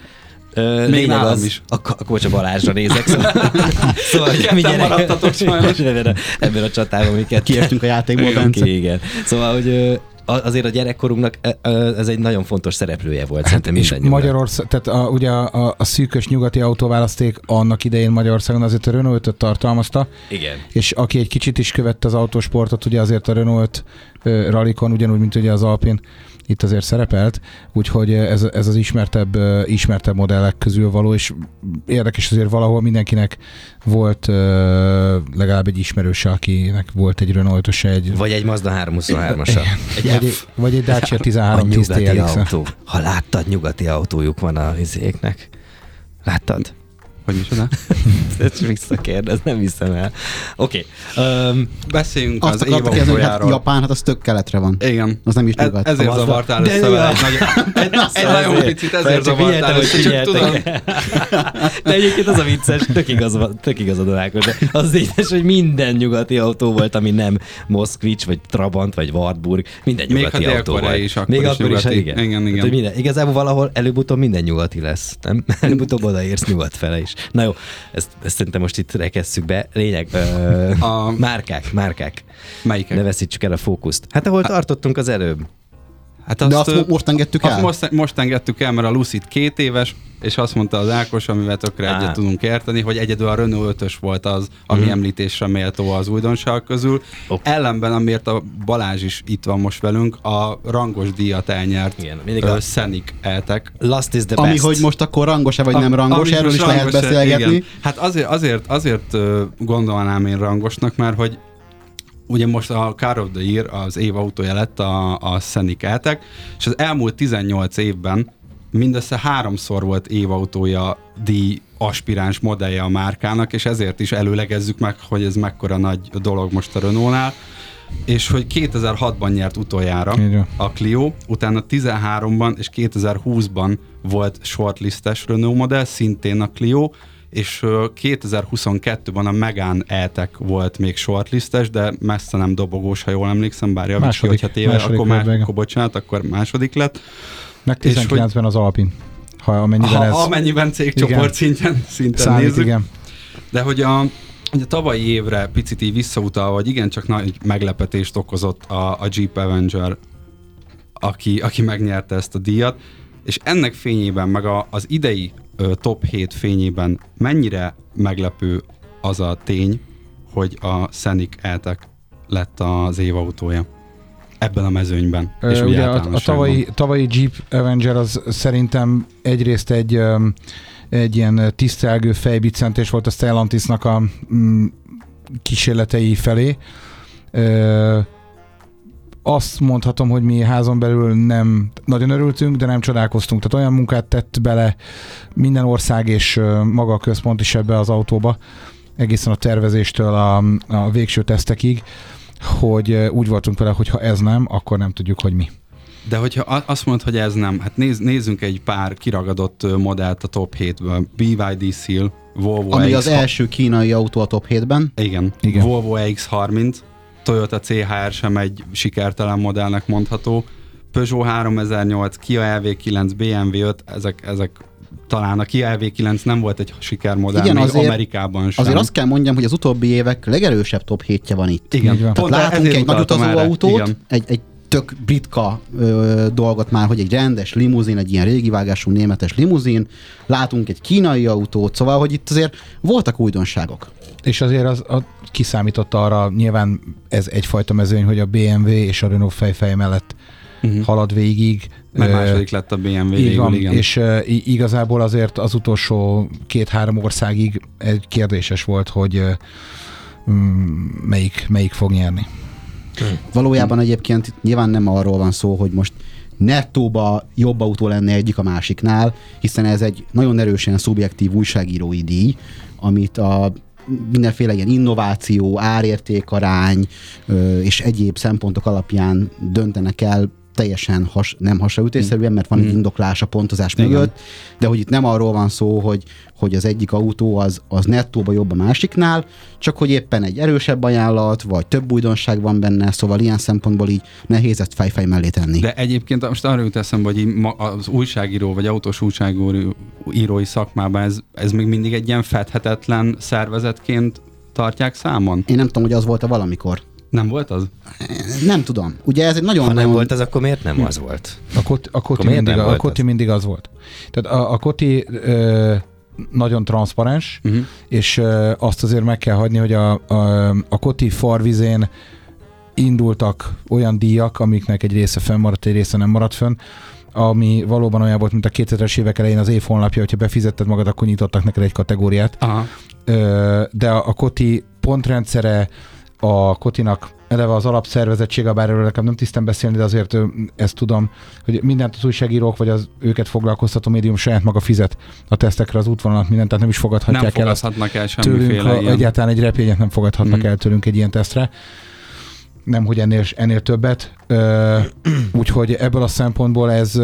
[0.53, 1.61] Ö, Még nálam az, is.
[1.67, 3.31] Akkor, akkor csak a Balázsra nézek, szóval,
[4.11, 5.79] szóval hogy mi Ketten maradtatok sajnos.
[5.79, 7.25] ebben, a, ebben a csatában mi.
[7.43, 8.65] Kiestünk a játékból, Bence.
[8.65, 9.01] igen.
[9.25, 11.37] Szóval, hogy azért a gyerekkorunknak
[11.97, 13.95] ez egy nagyon fontos szereplője volt, szerintem És.
[14.01, 18.91] Magyarország, tehát a, ugye a, a, a szűkös nyugati autóválaszték annak idején Magyarországon azért a
[18.91, 20.57] Renault 5 tartalmazta, Igen.
[20.71, 23.83] és aki egy kicsit is követte az autósportot, ugye azért a Renault
[24.23, 25.99] 5 rallikon, ugyanúgy, mint ugye az Alpin,
[26.45, 27.41] itt azért szerepelt,
[27.73, 31.34] úgyhogy ez, ez az ismertebb, ismertebb modellek közül való, és
[31.86, 33.38] érdekes azért valahol mindenkinek
[33.86, 34.25] volt
[35.36, 39.62] legalább egy ismerőse, akinek volt egy Renault 5 egy, Vagy egy Mazda 323-asa.
[39.95, 40.45] Egy vagy, egy, F.
[40.56, 42.65] vagy egy Dacia A 13 10 nyugati autó.
[42.86, 45.49] Ha láttad, nyugati autójuk van a izéknek.
[46.23, 46.73] Láttad?
[47.25, 47.67] Hogy micsoda?
[48.39, 50.12] Ezt visszakérdez, nem hiszem el.
[50.55, 50.86] Oké.
[51.15, 51.49] Okay.
[51.49, 53.43] Um, Beszéljünk Azt az akartak kérdezni, hogy hát.
[53.49, 54.77] Japán, hát az tök keletre van.
[54.79, 55.21] Igen.
[55.23, 55.88] Az nem is Ez, nyugat.
[55.88, 60.01] ezért A Mazda- zavartál össze vele egy, nagyon, egy, egy nagyon picit, ezért zavartál össze,
[60.01, 60.51] csak tudom.
[61.84, 65.43] De egyébként az a vicces, tök, igaz, tök igazad a Ákos, de az vicces, hogy
[65.43, 70.51] minden nyugati autó volt, ami nem Moszkvics, vagy Trabant, vagy Wartburg, minden Még nyugati ha
[70.51, 71.03] autó Dél-Korea volt.
[71.03, 71.97] is, akkor Még is akkor is, nyugati.
[71.97, 72.17] igen.
[72.19, 72.60] Igen, igen.
[72.60, 75.43] Hát, minden, igazából valahol előbb-utóbb minden nyugati lesz, nem?
[75.60, 77.13] Előbb-utóbb odaérsz nyugat fele is.
[77.31, 77.55] Na jó,
[77.91, 79.67] ezt, ezt szerintem most itt rekesszük be.
[79.73, 82.23] Lényeg, ö, A- márkák, márkák.
[82.63, 82.97] Melyikek?
[82.97, 84.05] Ne veszítsük el a fókuszt.
[84.10, 85.39] Hát ahol tartottunk az előbb.
[86.39, 87.62] Hát De azt ö, mo- most engedtük azt el?
[87.62, 91.58] most, most engedtük el, mert a Lucid két éves, és azt mondta az Ákos, amivel
[91.58, 91.98] tökre Á.
[92.00, 94.89] egyet tudunk érteni, hogy egyedül a Renault 5-ös volt az, ami Mhm.
[94.89, 97.02] említésre méltó az újdonság közül.
[97.28, 97.39] Ok.
[97.44, 102.44] Ellenben, amiért a Balázs is itt van most velünk, a rangos díjat elnyert Igen, mindig
[102.44, 103.72] ö, a- Scenic eltek.
[103.80, 104.62] Last is the Ami, best.
[104.63, 107.54] hogy most akkor rangos-e vagy nem A- rangos, ami erről is lehet rangos-e, beszélgetni.
[107.56, 107.65] Igen.
[107.82, 109.17] Hát azért, azért, azért
[109.58, 111.38] gondolnám én rangosnak, mert hogy
[112.32, 116.24] ugye most a Car of the Year az év autója lett a, a Scenic eltek,
[116.58, 118.32] és az elmúlt 18 évben
[118.72, 125.24] mindössze háromszor volt évautója díj aspiráns modellje a márkának, és ezért is előlegezzük meg, hogy
[125.24, 127.34] ez mekkora nagy dolog most a Renault-nál,
[128.06, 130.15] és hogy 2006-ban nyert utoljára
[130.58, 136.91] a Clio, utána 13-ban és 2020-ban volt shortlistes Renault modell, szintén a Clio,
[137.32, 143.28] és ö, 2022-ban a Megane E-Tech volt még shortlistes, de messze nem dobogós, ha jól
[143.28, 145.41] emlékszem, bár javíts ki, hogyha téve, második akkor, végül.
[145.41, 147.00] akkor bocsánat, akkor második lett.
[147.63, 148.94] Meg És 19-ben az Alpin.
[149.38, 152.63] Ha amennyiben Ha, ez amennyiben cégcsoport szinten, szinten számít, nézzük.
[152.63, 152.89] igen.
[153.50, 154.08] De hogy a, a
[154.67, 159.98] tavalyi évre picit így visszautalva, hogy igencsak nagy meglepetést okozott a, a Jeep Avenger,
[160.94, 162.80] aki, aki megnyerte ezt a díjat,
[163.26, 165.32] és ennek fényében, meg a, az idei
[165.74, 168.63] top 7 fényében mennyire meglepő
[169.02, 169.80] az a tény,
[170.34, 171.88] hogy a Scenic eltek
[172.28, 173.65] lett az év autója
[174.38, 175.34] ebben a mezőnyben.
[175.41, 180.00] Ö, és ugye a, a tavalyi, tavalyi Jeep Avenger az szerintem egyrészt egy,
[180.89, 184.02] egy ilyen tisztelgő fejbiccentés volt a Stellantisnak a
[184.34, 184.65] mm,
[185.41, 186.58] kísérletei felé.
[187.32, 188.00] Ö,
[189.23, 193.41] azt mondhatom, hogy mi házon belül nem nagyon örültünk, de nem csodálkoztunk.
[193.41, 194.75] Tehát olyan munkát tett bele
[195.34, 198.38] minden ország és maga a központ is ebbe az autóba,
[198.95, 201.84] egészen a tervezéstől a, a végső tesztekig,
[202.60, 205.49] hogy úgy voltunk vele, hogy ha ez nem, akkor nem tudjuk, hogy mi.
[206.10, 210.27] De hogyha azt mondod, hogy ez nem, hát nézz, nézzünk egy pár kiragadott modellt a
[210.27, 211.05] top 7-ből.
[211.15, 214.91] BYD Seal, Volvo Ami X az első kínai autó a top 7-ben.
[214.95, 215.34] Igen.
[215.41, 215.67] Igen.
[215.67, 216.75] Volvo X30,
[217.23, 220.43] Toyota CHR sem egy sikertelen modellnek mondható,
[220.91, 224.51] Peugeot 3008, Kia EV9, BMW 5, ezek, ezek
[225.07, 228.63] talán a Kia EV9 nem volt egy sikermodell, Igen, azért- Amerikában sem.
[228.63, 231.73] Azért azt kell mondjam, hogy az utóbbi évek legerősebb top 7 van itt.
[231.73, 231.97] igen.
[231.97, 236.99] Tehát Pont látunk egy nagy utazó autót, egy, egy tök britka ö, dolgot már, hogy
[236.99, 239.88] egy rendes limuzin, egy ilyen régi vágású németes limuzin,
[240.25, 243.91] látunk egy kínai autót, szóval, hogy itt azért voltak újdonságok.
[244.23, 244.97] És azért az a,
[245.31, 246.79] kiszámította arra, nyilván
[247.10, 250.15] ez egyfajta mezőny, hogy a BMW és a Renault fejfej mellett
[250.62, 250.81] Mhm.
[250.81, 251.67] halad végig.
[251.93, 253.73] Meg Ö, második lett a BMW Így végül, van, igen.
[253.73, 259.31] és uh, igazából azért az utolsó két-három országig egy kérdéses volt, hogy uh,
[261.05, 262.25] melyik, melyik fog nyerni.
[263.34, 265.93] Valójában egyébként nyilván nem arról van szó, hogy most
[266.38, 272.36] nettóba jobb autó lenne egyik a másiknál, hiszen ez egy nagyon erősen szubjektív újságírói díj,
[272.80, 273.54] amit a
[274.12, 276.88] mindenféle ilyen innováció, árértékarány
[277.62, 282.69] és egyéb szempontok alapján döntenek el teljesen has, nem hasraütésszerűen, mert van egy Mm.
[282.69, 283.85] indoklás a pontozás Igen.
[283.85, 284.19] mögött,
[284.59, 286.03] de hogy itt nem arról van szó, hogy,
[286.37, 289.25] hogy az egyik autó az, az nettóba jobb a másiknál,
[289.57, 294.01] csak hogy éppen egy erősebb ajánlat, vagy több újdonság van benne, szóval ilyen szempontból így
[294.27, 295.59] nehéz ezt fejfej mellé tenni.
[295.59, 301.51] De egyébként most arra jut eszembe, hogy az újságíró vagy autós újságírói szakmában ez, ez
[301.51, 304.21] még mindig egy ilyen fedhetetlen szervezetként
[304.53, 305.43] tartják számon?
[305.47, 306.81] Én nem tudom, hogy az volt-e valamikor.
[307.12, 307.67] Nem volt az?
[308.45, 308.95] Nem tudom.
[309.04, 309.62] Ugye ez egy nagyon...
[309.62, 309.91] Ha nem nagyon...
[309.91, 311.38] volt az, akkor miért nem az volt?
[311.56, 313.08] A, kot, a, koti, miért mindig, a, koti az?
[313.08, 313.69] mindig az volt.
[314.12, 315.76] Tehát a, a koti ö,
[316.32, 317.65] nagyon transzparens, Uh-huh.
[317.88, 321.89] és ö, azt azért meg kell hagyni, hogy a, a, a koti farvizén
[322.74, 326.56] indultak olyan díjak, amiknek egy része fennmaradt, egy része nem maradt fönn,
[327.13, 330.88] ami valóban olyan volt, mint a 2000-es évek elején az év honlapja, hogyha befizetted magad,
[330.88, 332.38] akkor nyitottak neked egy kategóriát.
[332.39, 332.67] Aha.
[333.06, 335.69] Ö, de a, a koti pontrendszere,
[336.23, 340.17] a kotinak eleve az alapszervezettsége, bár erről nekem nem tisztán beszélni, de azért
[340.55, 341.10] ezt tudom,
[341.45, 345.88] hogy mindent az újságírók, vagy az őket foglalkoztató médium saját maga fizet a tesztekre az
[345.88, 348.88] útvonalat, mindent, tehát nem is Nem fogadhatják el azt fogadhatnak el tőlünk, ilyen.
[348.88, 350.47] egyáltalán egy repjegyet nem fogadhatnak Mhm.
[350.47, 351.49] el tőlünk egy ilyen tesztre.
[352.63, 354.13] Nem, hogy ennél, ennél többet.
[355.31, 356.99] Úgyhogy ebből a szempontból ez,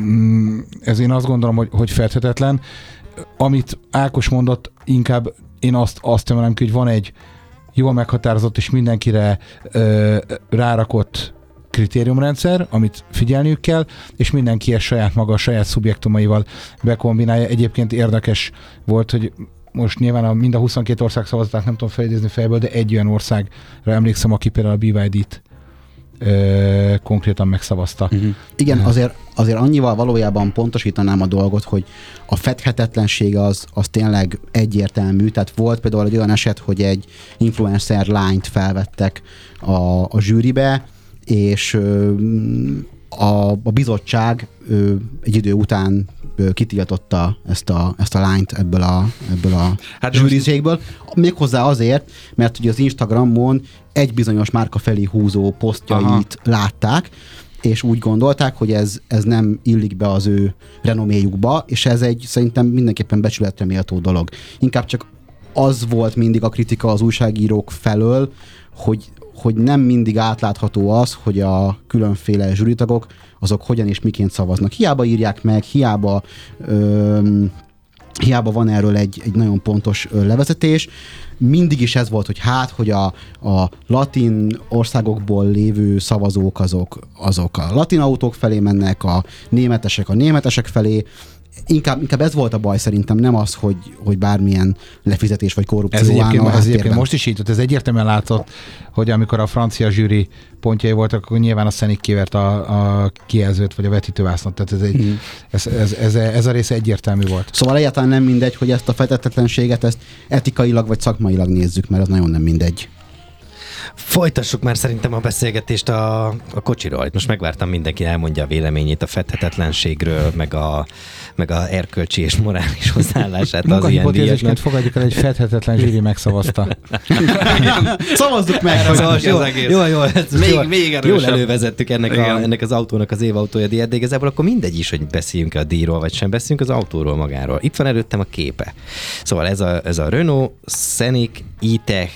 [0.00, 2.60] mm, ez én azt gondolom, hogy, hogy feltetetlen.
[3.38, 7.12] Amit Ákos mondott, inkább én azt, azt emelem ki, hogy van egy
[7.74, 10.16] jól meghatározott és mindenkire ö,
[10.50, 11.34] rárakott
[11.70, 16.44] kritériumrendszer, amit figyelniük kell, és mindenki ezt saját maga, a saját szubjektumaival
[16.82, 17.46] bekombinálja.
[17.46, 18.50] Egyébként érdekes
[18.86, 19.32] volt, hogy
[19.72, 23.06] most nyilván a, mind a 22 ország szavazatát nem tudom felidézni fejből, de egy olyan
[23.06, 23.48] országra
[23.84, 25.42] emlékszem, aki például a BYD-t
[26.24, 28.08] ö, konkrétan megszavazta.
[28.12, 28.34] Uh-huh.
[28.56, 31.84] Igen, azért, azért annyival valójában pontosítanám a dolgot, hogy
[32.26, 35.28] a fedhetetlenség az, az tényleg egyértelmű.
[35.28, 37.04] Tehát volt például egy olyan eset, hogy egy
[37.38, 39.22] influencer lányt felvettek
[39.60, 40.86] a, a zsűribe,
[41.24, 42.14] és ö,
[43.08, 48.82] a, a bizottság ö, egy idő után ö, kitiltotta ezt a, ezt a lányt ebből
[48.82, 50.80] a, ebből a Hát zsűriségből.
[51.14, 56.26] Méghozzá azért, mert ugye az Instagramon egy bizonyos márka felé húzó posztjait Aha.
[56.42, 57.10] látták,
[57.62, 62.24] és úgy gondolták, hogy ez, ez nem illik be az ő renoméjukba, és ez egy
[62.26, 64.28] szerintem mindenképpen becsületre méltó dolog.
[64.58, 65.06] Inkább csak
[65.52, 68.32] az volt mindig a kritika az újságírók felől,
[68.74, 73.06] hogy, hogy nem mindig átlátható az, hogy a különféle zsűritagok
[73.42, 74.72] azok hogyan és miként szavaznak.
[74.72, 76.22] Hiába írják meg, hiába
[76.66, 77.52] öm,
[78.20, 80.88] hiába van erről egy, egy nagyon pontos ö, levezetés.
[81.38, 83.04] Mindig is ez volt, hogy hát, hogy a,
[83.42, 90.14] a latin országokból lévő szavazók azok, azok a latin autók felé mennek, a németesek a
[90.14, 91.04] németesek felé.
[91.66, 96.00] Inkább, inkább ez volt a baj szerintem, nem az, hogy, hogy bármilyen lefizetés vagy korrupció
[96.00, 98.50] Ez egyébként, állna ez egyébként most is így, tehát ez egyértelműen látszott,
[98.92, 100.28] hogy amikor a francia zsűri
[100.60, 104.80] pontjai voltak, akkor nyilván a Szenik kivert a, a kijelzőt, vagy a vetítővásznat, tehát ez,
[104.80, 105.12] egy, Mhm.
[105.50, 107.48] ez, ez, ez, ez, a része egyértelmű volt.
[107.52, 112.08] Szóval egyáltalán nem mindegy, hogy ezt a fetetetlenséget ezt etikailag vagy szakmailag nézzük, mert az
[112.08, 112.88] nagyon nem mindegy.
[113.94, 117.08] Folytassuk már szerintem a beszélgetést a, a kocsiról.
[117.12, 120.86] Most megvártam mindenki elmondja a véleményét a fedhetetlenségről, meg a,
[121.36, 124.56] meg a erkölcsi és morális hozzáállását az ilyen díjaknak.
[124.56, 126.66] fogadjuk el, egy fedhetetlen zsűri megszavazta.
[128.14, 129.70] Szavazzuk meg, Jó, hogy jó, az egész.
[129.70, 131.32] jó, jó, ez Még- jól, még jól erősebb.
[131.32, 135.06] elővezettük ennek, a, ennek az autónak az évautója díjat, de igazából akkor mindegy is, hogy
[135.06, 137.58] beszéljünk a díjról, vagy sem beszéljünk az autóról magáról.
[137.62, 138.74] Itt van előttem a képe.
[139.24, 142.12] Szóval ez a, ez a Renault Scenic E-Tech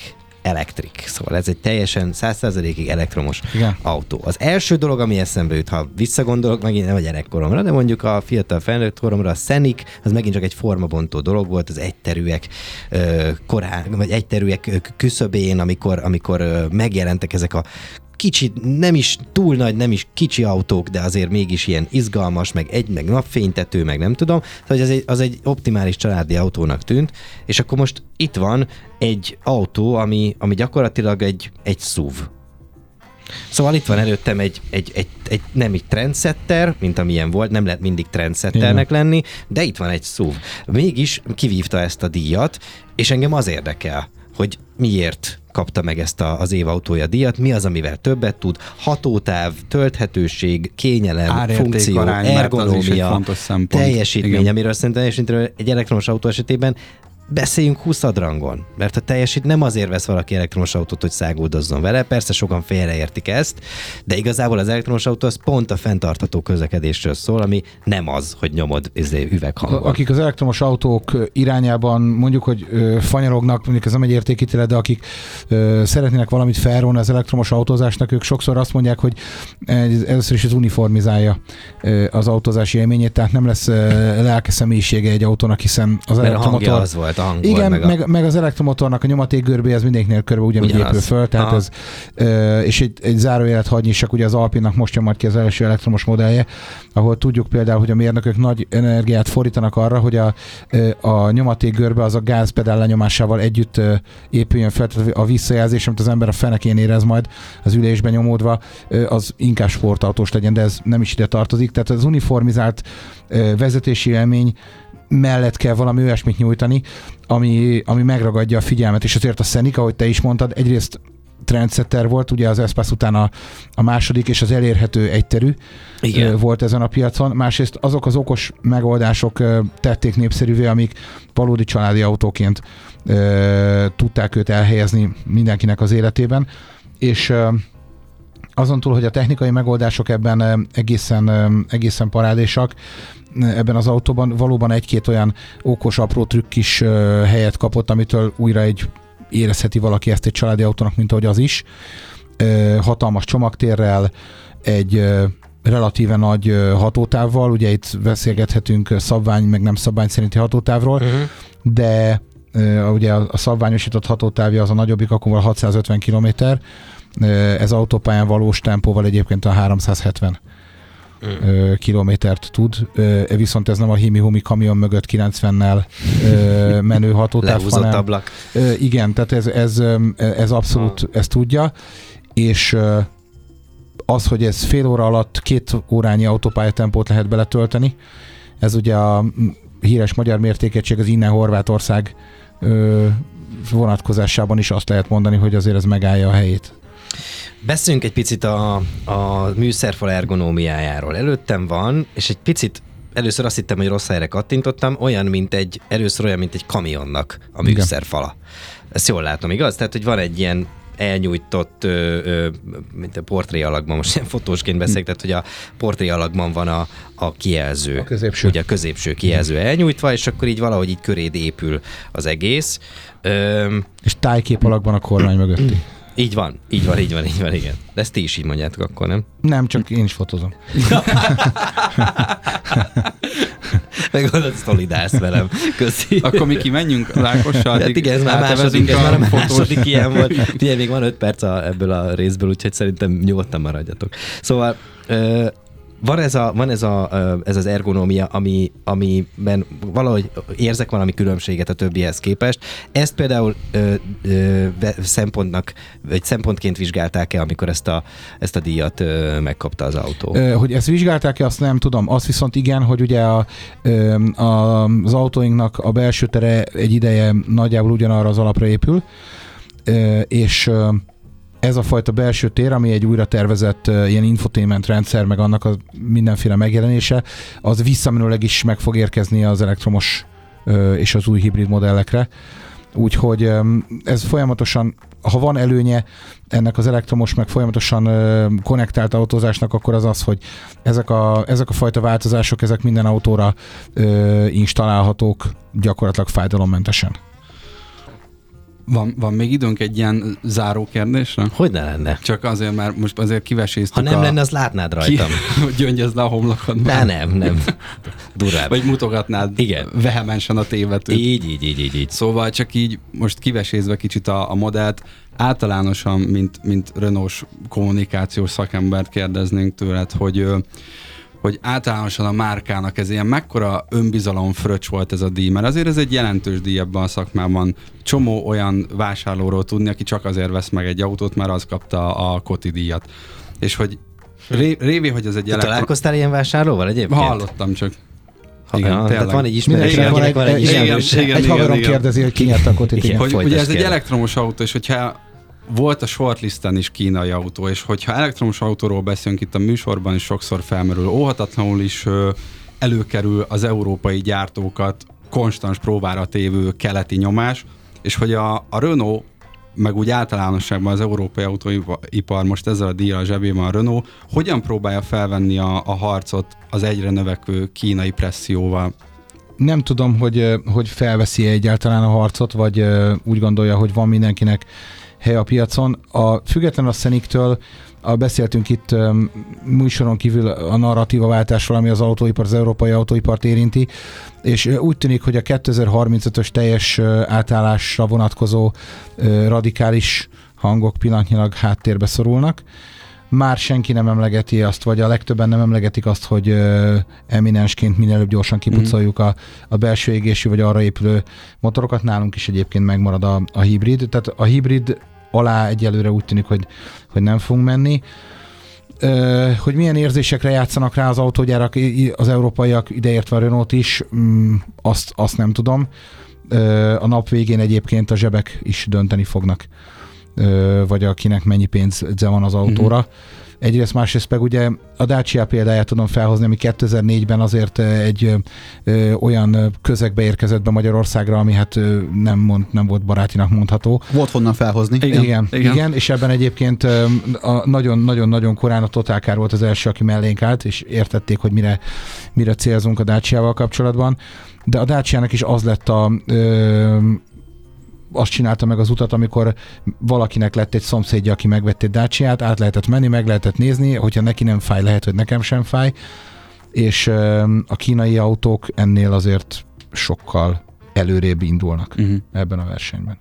[0.46, 1.10] Electric.
[1.10, 3.76] Szóval ez egy teljesen 100%-ig elektromos Igen.
[3.82, 4.20] autó.
[4.24, 8.20] Az első dolog, ami eszembe jut, ha visszagondolok, megint nem a gyerekkoromra, de mondjuk a
[8.20, 12.48] fiatal felnőtt koromra, a Scenic, az megint csak egy formabontó dolog volt, az egyterűek
[13.46, 17.64] korán, vagy egyterűek küszöbén, amikor, amikor megjelentek ezek a
[18.16, 22.68] kicsit, nem is túl nagy, nem is kicsi autók, de azért mégis ilyen izgalmas, meg
[22.70, 24.42] egy, meg napfénytető, meg nem tudom.
[24.68, 27.12] Szóval az egy, az egy optimális családi autónak tűnt,
[27.46, 32.12] és akkor most itt van egy autó, ami, ami gyakorlatilag egy, egy SUV.
[33.50, 37.64] Szóval itt van előttem egy, egy, egy, egy nem egy trendsetter, mint amilyen volt, nem
[37.64, 40.34] lehet mindig trendsetternek lenni, de itt van egy SUV.
[40.66, 42.58] Mégis kivívta ezt a díjat,
[42.94, 47.52] és engem az érdekel, hogy miért kapta meg ezt a, az év autója díjat, mi
[47.52, 53.20] az, amivel többet tud, hatótáv, tölthetőség, kényelem, funkció, az is egy ergonómia,
[53.68, 54.46] teljesítmény, Igen.
[54.46, 56.76] amiről szerintem egy elektromos autó esetében
[57.28, 62.02] beszéljünk 20 rangon, mert a teljesít nem azért vesz valaki elektromos autót, hogy száguldozzon vele,
[62.02, 63.60] persze sokan félreértik ezt,
[64.04, 68.52] de igazából az elektromos autó az pont a fenntartható közlekedésről szól, ami nem az, hogy
[68.52, 69.82] nyomod izé, üveghangon.
[69.82, 74.76] Akik az elektromos autók irányában mondjuk, hogy ö, fanyarognak, mondjuk ez nem egy értékítélet, de
[74.76, 75.06] akik
[75.48, 79.12] ö, szeretnének valamit felróni az elektromos autózásnak, ők sokszor azt mondják, hogy
[80.06, 81.38] először is ez uniformizálja
[81.82, 83.88] ö, az autózási élményét, tehát nem lesz ö,
[84.22, 86.80] lelke személyisége egy autónak, hiszen az mert elektromotor...
[86.80, 90.22] az volt, a hang Igen, meg, meg, meg, meg az elektromotornak a nyomatékgörbé, az mindenkinél
[90.22, 90.88] körbe ugyanúgy Ugyanaz.
[90.88, 91.56] épül föl, tehát Aha.
[91.56, 91.68] ez,
[92.14, 95.36] ö, és egy, egy zárójelet hagyni csak ugye az Alpinnak most jön majd ki az
[95.36, 96.46] első elektromos modellje,
[96.92, 100.34] ahol tudjuk például, hogy a mérnökök nagy energiát fordítanak arra, hogy a,
[101.00, 103.80] a nyomatékgörbe az a gázpedál lenyomásával együtt
[104.30, 107.26] épüljön fel, tehát a visszajelzés, amit az ember a fenekén érez majd
[107.64, 108.58] az ülésben nyomódva,
[109.08, 111.70] az inkább sportautós legyen, de ez nem is ide tartozik.
[111.70, 112.82] Tehát az uniformizált
[113.56, 114.54] vezetési élmény
[115.08, 116.82] mellett kell valami olyasmit nyújtani,
[117.26, 121.00] ami, ami megragadja a figyelmet, és azért a Szenik, ahogy te is mondtad, egyrészt
[121.44, 123.30] trendsetter volt, ugye az Espace után a,
[123.74, 125.54] a második, és az elérhető egyterű
[126.00, 126.36] Igen.
[126.36, 127.36] volt ezen a piacon.
[127.36, 129.42] Másrészt azok az okos megoldások
[129.80, 130.92] tették népszerűvé, amik
[131.34, 132.60] valódi családi autóként
[133.04, 136.46] ö, tudták őt elhelyezni mindenkinek az életében,
[136.98, 137.48] és ö,
[138.58, 141.30] azon túl, hogy a technikai megoldások ebben egészen,
[141.68, 142.74] egészen parádésak,
[143.40, 146.78] ebben az autóban valóban egy-két olyan okos, apró trükk is
[147.24, 148.90] helyet kapott, amitől újra egy
[149.30, 151.64] érezheti valaki ezt egy családi autónak, mint ahogy az is.
[152.80, 154.10] Hatalmas csomagtérrel,
[154.62, 155.04] egy
[155.62, 161.20] relatíve nagy hatótávval, ugye itt beszélgethetünk szabvány, meg nem szabvány szerinti hatótávról, Uh-huh.
[161.62, 162.22] de
[162.92, 166.28] ugye a, szabványosított hatótávja az a nagyobbik, akkor 650 km,
[167.58, 170.38] ez autópályán valós tempóval egyébként a 370
[171.20, 172.88] ö, kilométert tud,
[173.36, 175.84] viszont ez nem a himi-humi kamion mögött 90-nel
[176.24, 178.30] ö, menő hatótáv, hanem, ablak.
[178.78, 179.82] Igen, tehát ez, ez,
[180.16, 181.72] ez abszolút ezt tudja,
[182.34, 182.76] és
[184.06, 187.96] az, hogy ez fél óra alatt két órányi autópályatempót lehet beletölteni,
[188.58, 189.48] ez ugye a mm,
[189.80, 192.14] híres magyar mértékegység az innen Horvátország
[193.70, 196.74] vonatkozásában is azt lehet mondani, hogy azért ez megállja a helyét.
[197.66, 198.74] Beszéljünk egy picit a,
[199.04, 201.16] a műszerfal ergonómiájáról.
[201.16, 205.80] Előttem van, és egy picit először azt hittem, hogy rossz helyre kattintottam, olyan, mint egy,
[205.88, 207.72] először olyan, mint egy kamionnak a Igen.
[207.74, 208.36] műszerfala.
[208.92, 209.76] Ezt jól látom, igaz?
[209.76, 212.48] Tehát, hogy van egy ilyen elnyújtott, ö, ö,
[212.92, 215.44] mint a portré alakban, most ilyen fotósként beszélek, tehát, hogy a
[215.76, 217.98] portré alakban van a, a kijelző.
[217.98, 218.48] A középső.
[218.48, 221.80] Ugye a középső kijelző elnyújtva, és akkor így valahogy így köréd épül
[222.12, 222.78] az egész.
[223.22, 225.82] Öm, És tájkép alakban a kormány mögötti.
[226.16, 227.74] Így van, így van, így van, így van, igen.
[227.94, 229.24] De ezt ti is így mondjátok akkor, nem?
[229.40, 230.54] Nem, csak én is fotózom.
[234.12, 235.48] Meg oda szolidálsz velem.
[235.76, 236.18] Köszi.
[236.18, 240.12] Akkor mi kimenjünk az Ákossal, Hát igen, ez már, második, ez már a második ilyen
[240.12, 240.34] volt.
[240.54, 244.14] Ugye még van öt perc a, ebből a részből, úgyhogy szerintem nyugodtan maradjatok.
[244.42, 244.76] Szóval
[245.06, 245.46] ö,
[246.00, 247.08] van ez, a, van ez, a,
[247.44, 252.58] ez az ergonómia, ami, amiben valahogy érzek valami különbséget a többihez képest.
[252.92, 254.66] Ezt például ö, ö,
[255.00, 255.72] szempontnak,
[256.08, 258.02] vagy szempontként vizsgálták-e, amikor ezt a,
[258.38, 260.36] ezt a díjat ö, megkapta az autó?
[260.58, 262.08] Hogy ezt vizsgálták-e, azt nem tudom.
[262.08, 263.46] Azt viszont igen, hogy ugye a,
[264.42, 269.02] a, az autóinknak a belső tere egy ideje nagyjából ugyanarra az alapra épül,
[270.28, 270.70] és
[271.66, 275.64] ez a fajta belső tér, ami egy újra tervezett uh, ilyen infotainment rendszer, meg annak
[275.64, 277.22] a mindenféle megjelenése,
[277.60, 280.26] az visszamenőleg is meg fog érkezni az elektromos
[280.66, 282.28] uh, és az új hibrid modellekre.
[282.94, 286.04] Úgyhogy um, ez folyamatosan, ha van előnye
[286.48, 290.38] ennek az elektromos, meg folyamatosan uh, konnektált autózásnak, akkor az az, hogy
[290.82, 293.54] ezek a, ezek a fajta változások, ezek minden autóra
[294.50, 297.16] installálhatók gyakorlatilag fájdalommentesen.
[298.88, 301.46] Van, van még időnk egy ilyen záró kérdésre?
[301.52, 302.18] Hogy ne lenne?
[302.22, 304.22] Csak azért, mert most azért kiveséztük Ha nem a...
[304.22, 305.26] lenne, az látnád rajtam.
[305.26, 306.82] Ki, hogy gyöngyöz le a homlokod.
[306.82, 307.64] Ne, nem, nem.
[308.34, 308.68] Durább.
[308.68, 309.88] Vagy mutogatnád Igen.
[309.94, 311.18] vehemensen a tévetőt.
[311.18, 312.10] Így, így, így, így, így.
[312.10, 315.02] Szóval csak így most kivesézve kicsit a, a modellt,
[315.36, 320.46] általánosan, mint, mint Renault kommunikációs szakembert kérdeznénk tőled, hogy
[321.46, 325.86] hogy általánosan a márkának ez ilyen mekkora önbizalom fröccs volt ez a díj, mert azért
[325.86, 327.76] ez egy jelentős díj ebben a szakmában.
[328.02, 332.40] Csomó olyan vásárlóról tudni, aki csak azért vesz meg egy autót, mert az kapta a
[332.40, 333.10] Koti díjat.
[333.58, 333.98] És hogy
[334.48, 335.70] ré, révé, hogy ez egy Te elektro...
[335.70, 337.20] találkoztál ilyen vásárlóval egyébként?
[337.20, 337.92] Hallottam csak.
[338.70, 341.12] Ha, Igen, ja, tehát van egy ismerős, van egy ismerős.
[341.12, 343.16] egy haverom kérdezi, hogy ki nyerte a kotit.
[343.16, 345.25] Hogy ugye ez egy elektromos autó, és hogyha
[345.68, 350.22] volt a shortlisten is kínai autó, és hogyha elektromos autóról beszélünk itt a műsorban is
[350.22, 352.06] sokszor felmerül, óhatatlanul is
[352.78, 357.64] előkerül az európai gyártókat konstans próbára tévő keleti nyomás,
[358.02, 359.24] és hogy a, a Renault
[359.74, 364.62] meg úgy általánosságban az európai autóipar most ezzel a díjjal a zsebében a Renault, hogyan
[364.62, 368.94] próbálja felvenni a, a harcot az egyre növekvő kínai presszióval?
[369.56, 372.84] Nem tudom, hogy, hogy felveszi egyáltalán a harcot, vagy
[373.24, 374.66] úgy gondolja, hogy van mindenkinek
[375.26, 375.98] hely a piacon.
[376.10, 377.58] A független a Szeniktől
[378.00, 379.30] a, beszéltünk itt um,
[379.64, 383.88] műsoron kívül a narratíva váltásról, ami az autóipar, az európai autóipart érinti,
[384.42, 388.72] és úgy tűnik, hogy a 2035-ös teljes átállásra vonatkozó
[389.46, 392.62] radikális hangok pillanatnyilag háttérbe szorulnak.
[393.28, 396.96] Már senki nem emlegeti azt, vagy a legtöbben nem emlegetik azt, hogy ö,
[397.26, 399.34] eminensként minél előbb gyorsan kipucoljuk a,
[399.68, 401.22] a belső égésű vagy arra épülő
[401.60, 402.02] motorokat.
[402.02, 404.08] Nálunk is egyébként megmarad a, a hibrid.
[404.08, 404.98] Tehát a hibrid
[405.36, 406.66] alá egyelőre úgy tűnik, hogy,
[407.10, 408.00] hogy nem fogunk menni.
[409.00, 411.74] Ö, hogy milyen érzésekre játszanak rá az autógyárak,
[412.14, 415.88] az európaiak, ideértve a Renault is, mm, azt, azt nem tudom.
[416.48, 419.66] Ö, a nap végén egyébként a zsebek is dönteni fognak,
[420.34, 422.98] Ö, vagy akinek mennyi pénze van az autóra.
[422.98, 423.06] Mhm.
[423.58, 428.36] Egyrészt, másrészt meg ugye a Dacia példáját tudom felhozni, ami 2004-ben azért egy
[428.84, 434.02] ö, olyan közegbe érkezett be Magyarországra, ami hát ö, nem, mond, nem volt barátinak mondható.
[434.12, 434.96] Volt honnan felhozni.
[434.96, 435.92] Igen, Igen, igen, igen.
[435.92, 436.86] és ebben egyébként
[437.64, 441.80] nagyon-nagyon-nagyon korán a Total Car volt az első, aki mellénk állt, és értették, hogy mire,
[442.32, 444.16] mire célzunk a Dacia-val kapcsolatban.
[444.64, 446.98] De a Dacia-nak is az lett a ö,
[448.16, 449.54] azt csinálta meg az utat, amikor
[449.98, 454.20] valakinek lett egy szomszédja, aki megvette egy Dacia-t, át lehetett menni, meg lehetett nézni, hogyha
[454.20, 455.92] neki nem fáj, lehet, hogy nekem sem fáj,
[456.72, 457.06] és
[457.66, 462.16] a kínai autók ennél azért sokkal előrébb indulnak Uh-huh.
[462.32, 463.18] ebben a versenyben.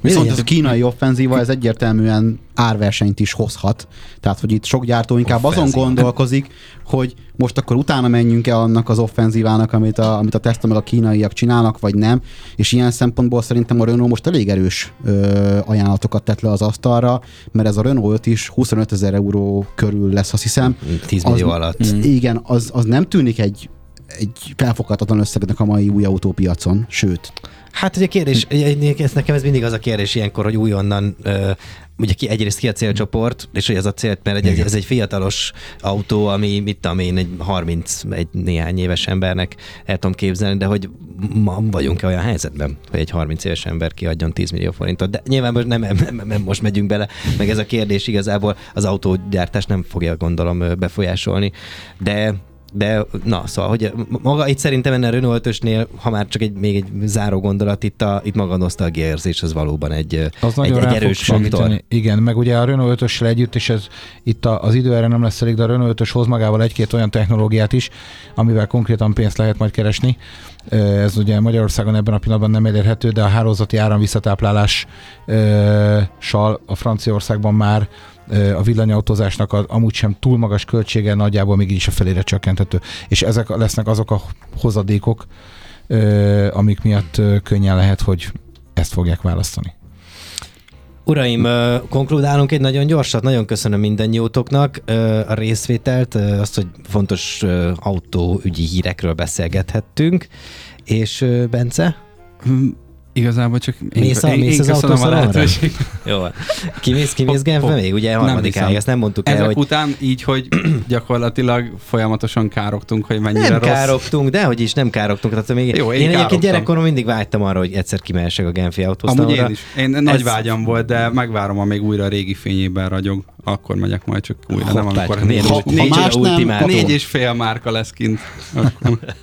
[0.00, 3.88] Viszont ez a kínai offenzíva, ez egyértelműen árversenyt is hozhat.
[4.20, 5.84] Tehát, hogy itt sok gyártó inkább azon Offenzíva.
[5.84, 6.46] gondolkozik,
[6.84, 10.82] hogy most akkor utána menjünk-e annak az offenzívának, amit a, amit a Tesla meg a
[10.82, 12.20] kínaiak csinálnak, vagy nem.
[12.56, 17.20] És ilyen szempontból szerintem a Renault most elég erős ö, ajánlatokat tett le az asztalra,
[17.52, 20.76] mert ez a Renault 5 is 25 ezer euró körül lesz, azt hiszem.
[21.06, 21.92] 10 millió az, alatt.
[21.92, 22.00] Mm.
[22.02, 23.68] Igen, az, az nem tűnik egy
[24.18, 27.32] egy felfoghatatlan összegnek a mai új autópiacon, sőt.
[27.72, 28.46] Hát ugye kérdés,
[28.98, 31.50] ez nekem ez mindig az a kérdés ilyenkor, hogy újonnan ö,
[31.98, 34.84] ugye ki, egyrészt ki a célcsoport, és hogy ez a cél, mert egy, ez egy
[34.84, 40.56] fiatalos autó, ami mit tudom én, egy 30, egy néhány éves embernek el tudom képzelni,
[40.56, 40.88] de hogy
[41.34, 45.10] ma vagyunk-e olyan helyzetben, hogy egy 30 éves ember kiadjon 10 millió forintot.
[45.10, 47.08] De nyilván most nem, nem, nem, most megyünk bele,
[47.38, 51.52] meg ez a kérdés igazából az autógyártás nem fogja gondolom befolyásolni,
[51.98, 52.34] de
[52.72, 53.92] de na, szóval, hogy
[54.22, 57.82] maga itt szerintem ennél a Renault 5-ösnél, ha már csak egy, még egy záró gondolat,
[57.82, 61.82] itt, a, itt maga a nosztalgia érzés az valóban egy, Az egy, egy erős faktor.
[61.88, 63.86] Igen, meg ugye a Renault 5 együtt, és ez
[64.22, 66.92] itt a, az idő erre nem lesz elég, de a Renault 5 hoz magával egy-két
[66.92, 67.90] olyan technológiát is,
[68.34, 70.16] amivel konkrétan pénzt lehet majd keresni.
[70.70, 77.88] Ez ugye Magyarországon ebben a pillanatban nem elérhető, de a hálózati áramvisszatáplálással a Franciaországban már
[78.56, 82.80] a villanyautózásnak a, amúgy sem túl magas költsége nagyjából mégis a felére csökkenthető.
[83.08, 84.20] És ezek lesznek azok a
[84.60, 85.26] hozadékok,
[86.50, 88.32] amik miatt könnyen lehet, hogy
[88.74, 89.76] ezt fogják választani.
[91.04, 91.46] Uraim,
[91.88, 93.22] konkludálunk egy nagyon gyorsat.
[93.22, 100.26] Nagyon köszönöm mindannyiótoknak ö, a részvételt, azt, hogy fontos autóügyi hírekről beszélgethettünk.
[100.84, 101.96] És Bence?
[103.18, 105.76] Igazából csak én, Mész a- én, mész én az köszönöm a lehetőséget.
[106.04, 106.22] Jó.
[106.80, 107.94] Kimész, kimész Genfbe még?
[107.94, 110.48] Ugye harmadikáig, ezt nem mondtuk el, Ezek hogy után így, hogy
[110.88, 113.68] gyakorlatilag folyamatosan károgtunk, hogy mennyire nem rossz.
[113.68, 115.34] károgtunk, de hogy is nem károgtunk.
[115.34, 118.82] Tehát még Jó, én én, egyébként gyerekkorom mindig vágytam arra, hogy egyszer kimehessek a Genfi
[118.82, 119.44] Amúgy autószalonra.
[119.44, 119.60] én is.
[119.76, 123.24] Én nagy Ez- vágyam volt, de megvárom, amíg újra a régi fényében ragyog.
[123.52, 127.32] Akkor megyek majd csak újra, nem amikor miért négy, ha más nem, négy és fél
[127.32, 128.18] márka lesz kint.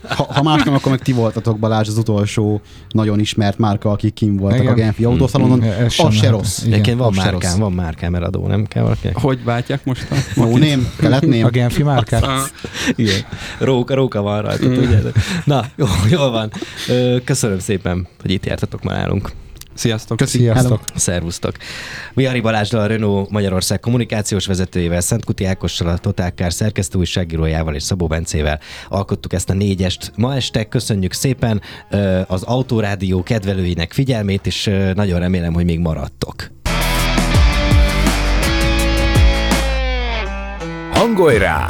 [0.07, 4.13] Ha, ha más nem, akkor meg ti voltatok Balázs az utolsó nagyon ismert márka, akik
[4.13, 4.71] kim voltak Igen.
[4.71, 5.59] a Genfi autószalonon.
[5.59, 6.59] Mm, Az se rossz.
[6.59, 9.17] Igen, Egyébként van márkám, van márkám, eladó, nem kell valakinek?
[9.17, 10.15] Hogy váltják most a...
[10.35, 11.45] No name, keletném.
[11.45, 12.25] A Genfi márkát?
[12.95, 13.19] Igen.
[13.59, 15.13] Róka, róka van rajta, tudjátok.
[15.43, 16.51] Na, jó, jól van.
[17.23, 19.31] Köszönöm szépen, hogy itt jártatok ma nálunk.
[19.75, 20.17] Sziasztok!
[20.17, 20.37] Köszi.
[20.37, 20.81] Sziasztok!
[20.95, 21.55] Szervusztok!
[22.13, 28.07] Viari Balázsdal a Renault Magyarország kommunikációs vezetőjével, Szentkuti Ákossal, a Totálkár szerkesztő újságírójával és Szabó
[28.07, 28.59] Bencével
[28.89, 30.63] alkottuk ezt a négyest ma este.
[30.63, 31.61] Köszönjük szépen
[32.27, 36.51] az Autorádió kedvelőinek figyelmét, és nagyon remélem, hogy még maradtok.
[40.91, 41.69] Hangolj rá!